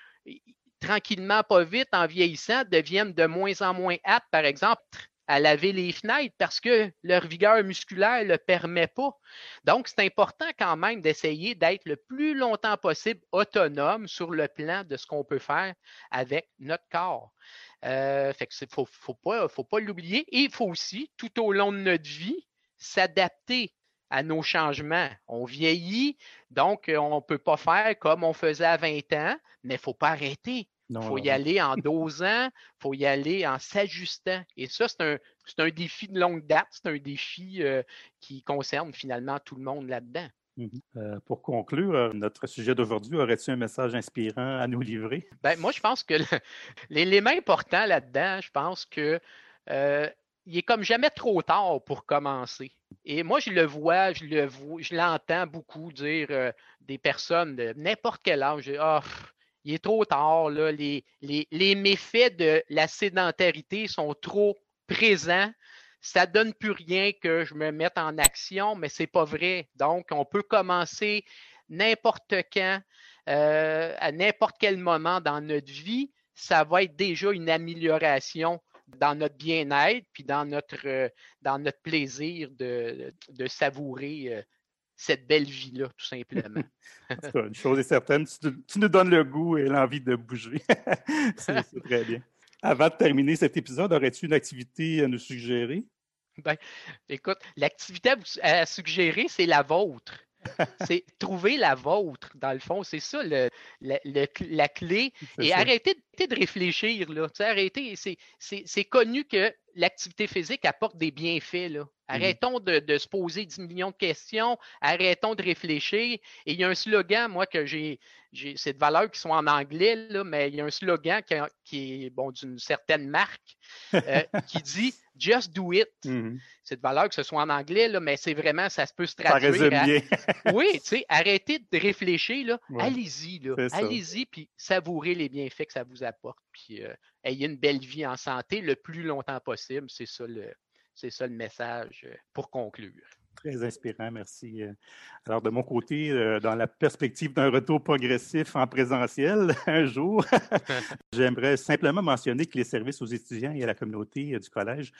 tranquillement, 0.80 1.42
pas 1.42 1.64
vite, 1.64 1.88
en 1.92 2.06
vieillissant, 2.06 2.64
deviennent 2.70 3.12
de 3.12 3.26
moins 3.26 3.60
en 3.60 3.74
moins 3.74 3.96
aptes, 4.04 4.28
par 4.30 4.44
exemple, 4.44 4.82
à 5.28 5.40
laver 5.40 5.72
les 5.72 5.92
fenêtres 5.92 6.34
parce 6.36 6.60
que 6.60 6.92
leur 7.02 7.26
vigueur 7.26 7.62
musculaire 7.62 8.24
ne 8.24 8.28
le 8.28 8.38
permet 8.38 8.88
pas. 8.88 9.16
Donc, 9.64 9.88
c'est 9.88 10.04
important 10.04 10.48
quand 10.58 10.76
même 10.76 11.00
d'essayer 11.00 11.54
d'être 11.54 11.86
le 11.86 11.96
plus 11.96 12.34
longtemps 12.34 12.76
possible 12.76 13.20
autonome 13.30 14.08
sur 14.08 14.30
le 14.30 14.48
plan 14.48 14.84
de 14.84 14.96
ce 14.96 15.06
qu'on 15.06 15.24
peut 15.24 15.38
faire 15.38 15.74
avec 16.10 16.48
notre 16.58 16.84
corps. 16.90 17.32
Euh, 17.84 18.32
fait 18.32 18.48
faut 18.76 19.14
pas 19.64 19.80
l'oublier. 19.80 20.26
Et 20.36 20.40
il 20.40 20.50
faut 20.50 20.66
aussi, 20.66 21.10
tout 21.16 21.40
au 21.40 21.52
long 21.52 21.72
de 21.72 21.78
notre 21.78 22.08
vie, 22.08 22.46
s'adapter 22.76 23.72
à 24.12 24.22
nos 24.22 24.42
changements. 24.42 25.08
On 25.26 25.46
vieillit, 25.46 26.18
donc 26.50 26.90
euh, 26.90 26.98
on 26.98 27.16
ne 27.16 27.20
peut 27.20 27.38
pas 27.38 27.56
faire 27.56 27.98
comme 27.98 28.24
on 28.24 28.34
faisait 28.34 28.66
à 28.66 28.76
20 28.76 29.12
ans, 29.14 29.36
mais 29.64 29.74
il 29.74 29.78
ne 29.78 29.78
faut 29.78 29.94
pas 29.94 30.10
arrêter. 30.10 30.68
Il 30.90 31.00
faut 31.00 31.16
y 31.16 31.30
aller 31.30 31.62
en 31.62 31.74
dosant, 31.76 32.48
il 32.48 32.80
faut 32.80 32.92
y 32.92 33.06
aller 33.06 33.46
en 33.46 33.58
s'ajustant. 33.58 34.42
Et 34.58 34.66
ça, 34.66 34.88
c'est 34.88 35.00
un, 35.00 35.16
un, 35.64 35.70
défi 35.70 36.06
de 36.06 36.20
longue 36.20 36.46
date, 36.46 36.66
c'est 36.70 36.86
un 36.86 36.98
défi 36.98 37.62
euh, 37.62 37.82
qui 38.20 38.42
concerne 38.42 38.92
finalement 38.92 39.38
tout 39.38 39.54
le 39.54 39.62
monde 39.62 39.88
là-dedans. 39.88 40.28
Mm-hmm. 40.58 40.80
Euh, 40.98 41.18
pour 41.24 41.40
conclure, 41.40 42.12
notre 42.12 42.46
sujet 42.46 42.74
d'aujourd'hui, 42.74 43.16
aurait-tu 43.16 43.50
un 43.50 43.56
message 43.56 43.94
inspirant 43.94 44.58
à 44.58 44.66
nous 44.66 44.82
livrer? 44.82 45.26
Ben, 45.42 45.58
moi, 45.58 45.72
je 45.72 45.80
pense 45.80 46.02
que 46.02 46.14
l'élément 46.90 47.30
important 47.30 47.86
là-dedans, 47.86 48.40
je 48.42 48.50
pense 48.50 48.84
que 48.84 49.18
il 50.44 50.58
est 50.58 50.62
comme 50.62 50.82
jamais 50.82 51.10
trop 51.10 51.40
tard 51.40 51.82
pour 51.84 52.04
commencer. 52.04 52.72
Et 53.04 53.22
moi, 53.22 53.40
je 53.40 53.50
le 53.50 53.64
vois, 53.64 54.12
je 54.12 54.24
le 54.24 54.48
je 54.78 54.94
l'entends 54.94 55.46
beaucoup 55.46 55.92
dire 55.92 56.28
euh, 56.30 56.52
des 56.80 56.98
personnes 56.98 57.56
de 57.56 57.72
n'importe 57.76 58.20
quel 58.24 58.42
âge. 58.42 58.72
Ah, 58.78 59.02
il 59.64 59.74
est 59.74 59.82
trop 59.82 60.04
tard, 60.04 60.50
là, 60.50 60.72
les, 60.72 61.04
les, 61.20 61.74
méfaits 61.74 62.36
de 62.36 62.62
la 62.68 62.88
sédentarité 62.88 63.86
sont 63.86 64.14
trop 64.14 64.56
présents. 64.88 65.52
Ça 66.00 66.26
ne 66.26 66.32
donne 66.32 66.54
plus 66.54 66.72
rien 66.72 67.12
que 67.12 67.44
je 67.44 67.54
me 67.54 67.70
mette 67.70 67.96
en 67.96 68.18
action, 68.18 68.74
mais 68.74 68.88
ce 68.88 69.04
n'est 69.04 69.06
pas 69.06 69.24
vrai. 69.24 69.68
Donc, 69.76 70.08
on 70.10 70.24
peut 70.24 70.42
commencer 70.42 71.24
n'importe 71.68 72.34
quand, 72.52 72.80
euh, 73.28 73.94
à 73.98 74.10
n'importe 74.10 74.56
quel 74.58 74.78
moment 74.78 75.20
dans 75.20 75.40
notre 75.40 75.70
vie. 75.70 76.10
Ça 76.34 76.64
va 76.64 76.82
être 76.82 76.96
déjà 76.96 77.30
une 77.30 77.48
amélioration 77.48 78.60
dans 78.98 79.14
notre 79.14 79.36
bien-être, 79.36 80.06
puis 80.12 80.24
dans 80.24 80.44
notre, 80.44 80.86
euh, 80.86 81.08
dans 81.40 81.58
notre 81.58 81.80
plaisir 81.80 82.48
de, 82.50 83.12
de 83.30 83.46
savourer 83.46 84.34
euh, 84.34 84.42
cette 84.96 85.26
belle 85.26 85.44
vie-là, 85.44 85.88
tout 85.88 86.06
simplement. 86.06 86.62
une 87.34 87.54
chose 87.54 87.78
est 87.78 87.84
certaine, 87.84 88.26
tu, 88.26 88.78
nous 88.78 88.88
donnes 88.88 89.10
le 89.10 89.24
goût 89.24 89.58
et 89.58 89.64
l'envie 89.64 90.00
de 90.00 90.14
bouger. 90.14 90.62
c'est 91.36 91.82
très 91.84 92.04
bien. 92.04 92.22
Avant 92.62 92.88
de 92.88 92.94
terminer 92.94 93.34
cet 93.34 93.56
épisode, 93.56 93.92
aurais-tu 93.92 94.26
une 94.26 94.32
activité 94.32 95.02
à 95.02 95.08
nous 95.08 95.18
suggérer? 95.18 95.84
Ben, 96.38 96.56
écoute, 97.08 97.38
l'activité 97.56 98.14
à 98.40 98.64
suggérer, 98.64 99.26
c'est 99.28 99.46
la 99.46 99.62
vôtre 99.62 100.14
c'est 100.86 101.04
trouver 101.18 101.56
la 101.56 101.74
vôtre, 101.74 102.30
dans 102.34 102.52
le 102.52 102.58
fond. 102.58 102.82
C'est 102.82 103.00
ça 103.00 103.22
le, 103.22 103.48
la 103.80 104.68
clé. 104.68 105.12
Et 105.40 105.52
arrêtez, 105.52 105.94
de 106.18 106.34
réfléchir. 106.34 107.10
Là. 107.10 107.28
Arrêtez. 107.40 107.94
C'est 108.38 108.84
connu 108.84 109.24
que 109.24 109.52
l'activité 109.74 110.26
physique 110.26 110.64
apporte 110.64 110.96
des 110.96 111.10
bienfaits. 111.10 111.70
Là. 111.70 111.84
Mmh 112.12 112.14
arrêtons 112.14 112.60
de, 112.60 112.98
se 112.98 113.08
poser 113.08 113.46
10 113.46 113.58
millions 113.60 113.90
de 113.90 113.96
questions, 113.96 114.58
arrêtons 114.80 115.34
de 115.34 115.42
réfléchir. 115.42 116.18
Et 116.46 116.52
il 116.52 116.58
y 116.58 116.64
a 116.64 116.68
un 116.68 116.74
slogan, 116.74 117.30
moi, 117.30 117.46
que 117.46 117.64
j'ai, 117.64 117.98
c'est 118.56 118.74
de 118.74 118.78
valeurs 118.78 119.10
qui 119.10 119.18
sont 119.18 119.30
en 119.30 119.46
anglais, 119.46 119.96
là, 120.10 120.22
mais 120.24 120.48
il 120.48 120.56
y 120.56 120.60
a 120.60 120.64
un 120.64 120.70
slogan 120.70 121.22
qui, 121.64 122.04
est 122.04 122.10
bon 122.10 122.30
d'une 122.30 122.58
certaine 122.58 123.08
marque 123.08 123.56
euh, 123.94 124.22
qui 124.46 124.62
dit 124.62 124.94
Just 125.18 125.52
do 125.52 125.72
it. 125.72 125.88
Mmh 126.04 126.36
c'est 126.62 126.76
de 126.76 126.80
valeur 126.80 127.08
que 127.08 127.14
ce 127.14 127.22
soit 127.22 127.42
en 127.42 127.48
anglais, 127.48 127.88
là, 127.88 128.00
mais 128.00 128.16
c'est 128.16 128.34
vraiment, 128.34 128.68
ça 128.68 128.86
se 128.86 128.94
peut 128.94 129.06
se 129.06 129.16
traduire. 129.16 129.54
Ça 129.54 129.68
résume 129.68 129.84
bien. 129.84 130.00
oui, 130.54 130.66
tu 130.74 130.80
sais, 130.80 131.04
arrêtez 131.08 131.58
de 131.58 131.78
réfléchir, 131.78 132.46
là. 132.46 132.60
allez-y, 132.78 133.40
là. 133.40 133.56
allez-y, 133.72 134.26
puis 134.26 134.48
savourez 134.56 135.14
les 135.14 135.28
bienfaits 135.28 135.66
que 135.66 135.72
ça 135.72 135.82
vous 135.82 136.04
apporte, 136.04 136.38
puis 136.52 136.82
euh, 136.82 136.94
ayez 137.24 137.46
une 137.46 137.56
belle 137.56 137.80
vie 137.80 138.06
en 138.06 138.16
santé 138.16 138.60
le 138.60 138.76
plus 138.76 139.02
longtemps 139.02 139.40
possible. 139.40 139.90
C'est 139.90 140.06
ça 140.06 140.24
le, 140.26 140.54
c'est 140.94 141.10
ça 141.10 141.26
le 141.26 141.34
message 141.34 142.04
euh, 142.06 142.14
pour 142.32 142.50
conclure. 142.50 142.92
Très 143.34 143.64
inspirant, 143.64 144.10
merci. 144.10 144.62
Euh. 144.62 144.72
Alors, 145.26 145.40
de 145.40 145.48
mon 145.50 145.62
côté, 145.62 146.10
euh, 146.10 146.38
dans 146.38 146.54
la 146.54 146.66
perspective 146.66 147.32
d'un 147.32 147.50
retour 147.50 147.82
progressif 147.82 148.54
en 148.54 148.66
présentiel 148.66 149.54
un 149.66 149.86
jour, 149.86 150.24
j'aimerais 151.12 151.56
simplement 151.56 152.02
mentionner 152.02 152.46
que 152.46 152.58
les 152.58 152.64
services 152.64 153.00
aux 153.00 153.06
étudiants 153.06 153.52
et 153.52 153.62
à 153.62 153.66
la 153.66 153.74
communauté 153.74 154.38
du 154.38 154.50
collège 154.50 154.92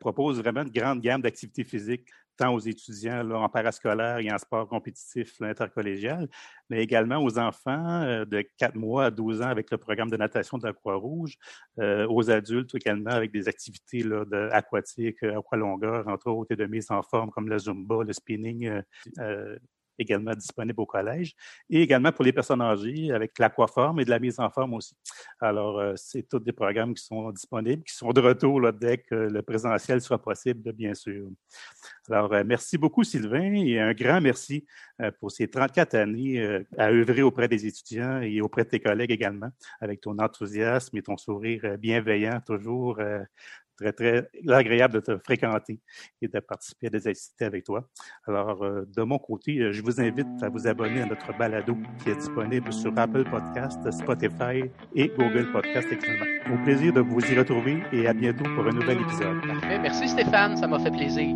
proposent 0.00 0.40
vraiment 0.40 0.62
une 0.62 0.70
grande 0.70 1.00
gamme 1.00 1.22
d'activités 1.22 1.64
physiques 1.64 2.08
tant 2.36 2.54
aux 2.54 2.58
étudiants 2.58 3.22
là, 3.22 3.38
en 3.38 3.48
parascolaire 3.48 4.18
et 4.18 4.30
en 4.30 4.38
sport 4.38 4.68
compétitif 4.68 5.40
intercollégial, 5.40 6.28
mais 6.70 6.82
également 6.82 7.22
aux 7.22 7.38
enfants 7.38 8.02
euh, 8.02 8.24
de 8.24 8.44
4 8.58 8.74
mois 8.74 9.06
à 9.06 9.10
12 9.10 9.42
ans 9.42 9.48
avec 9.48 9.70
le 9.70 9.78
programme 9.78 10.10
de 10.10 10.16
natation 10.16 10.58
de 10.58 10.66
la 10.66 10.72
Croix-Rouge, 10.72 11.36
euh, 11.78 12.06
aux 12.08 12.30
adultes 12.30 12.74
également 12.74 13.10
avec 13.10 13.32
des 13.32 13.48
activités 13.48 14.02
là, 14.02 14.24
de, 14.24 14.48
aquatiques, 14.52 15.22
euh, 15.22 15.40
à 15.50 15.56
longueur, 15.56 16.06
entre 16.08 16.30
autres, 16.30 16.52
et 16.52 16.56
de 16.56 16.66
mise 16.66 16.90
en 16.90 17.02
forme 17.02 17.30
comme 17.30 17.48
le 17.48 17.58
Zumba, 17.58 18.02
le 18.04 18.12
spinning, 18.12 18.82
également 19.98 20.32
disponible 20.32 20.80
au 20.80 20.86
collège, 20.86 21.34
et 21.70 21.82
également 21.82 22.12
pour 22.12 22.24
les 22.24 22.32
personnes 22.32 22.62
âgées 22.62 23.10
avec 23.12 23.38
l'aquaforme 23.38 24.00
et 24.00 24.04
de 24.04 24.10
la 24.10 24.18
mise 24.18 24.38
en 24.38 24.50
forme 24.50 24.74
aussi. 24.74 24.96
Alors, 25.40 25.78
euh, 25.78 25.92
c'est 25.96 26.22
tous 26.28 26.38
des 26.40 26.52
programmes 26.52 26.94
qui 26.94 27.04
sont 27.04 27.30
disponibles, 27.30 27.82
qui 27.82 27.94
sont 27.94 28.12
de 28.12 28.20
retour 28.20 28.72
dès 28.72 28.98
que 28.98 29.14
le 29.14 29.42
présentiel 29.42 30.00
sera 30.00 30.18
possible, 30.18 30.72
bien 30.72 30.94
sûr. 30.94 31.28
Alors, 32.08 32.32
euh, 32.32 32.42
merci 32.44 32.78
beaucoup, 32.78 33.04
Sylvain, 33.04 33.54
et 33.54 33.80
un 33.80 33.92
grand 33.92 34.20
merci 34.20 34.66
euh, 35.00 35.10
pour 35.20 35.30
ces 35.30 35.48
34 35.48 35.94
années 35.94 36.64
à 36.78 36.90
œuvrer 36.90 37.22
auprès 37.22 37.48
des 37.48 37.66
étudiants 37.66 38.20
et 38.20 38.40
auprès 38.40 38.64
de 38.64 38.70
tes 38.70 38.80
collègues 38.80 39.10
également, 39.10 39.50
avec 39.80 40.00
ton 40.00 40.18
enthousiasme 40.18 40.96
et 40.96 41.02
ton 41.02 41.16
sourire 41.16 41.76
bienveillant, 41.78 42.40
toujours 42.46 42.98
très, 43.76 43.92
très 43.92 44.28
agréable 44.48 44.94
de 44.94 45.00
te 45.00 45.18
fréquenter 45.18 45.80
et 46.22 46.28
de 46.28 46.40
participer 46.40 46.88
à 46.88 46.90
des 46.90 47.06
activités 47.06 47.44
avec 47.44 47.64
toi. 47.64 47.88
Alors, 48.26 48.62
euh, 48.62 48.84
de 48.96 49.02
mon 49.02 49.18
côté, 49.18 49.58
euh, 49.58 49.72
je 49.72 49.82
vous 49.82 50.00
invite 50.00 50.26
à 50.42 50.48
vous 50.48 50.66
abonner 50.66 51.02
à 51.02 51.06
notre 51.06 51.36
balado 51.36 51.76
qui 52.02 52.10
est 52.10 52.16
disponible 52.16 52.72
sur 52.72 52.92
Apple 52.96 53.24
Podcast, 53.30 53.90
Spotify 53.90 54.64
et 54.94 55.08
Google 55.08 55.50
Podcast 55.52 55.88
également. 55.90 56.26
Au 56.54 56.64
plaisir 56.64 56.92
de 56.92 57.00
vous 57.00 57.20
y 57.20 57.38
retrouver 57.38 57.82
et 57.92 58.06
à 58.06 58.12
bientôt 58.12 58.44
pour 58.54 58.66
un 58.66 58.72
nouvel 58.72 59.00
épisode. 59.00 59.36
Merci 59.82 60.08
Stéphane, 60.08 60.56
ça 60.56 60.66
m'a 60.66 60.78
fait 60.78 60.90
plaisir. 60.90 61.34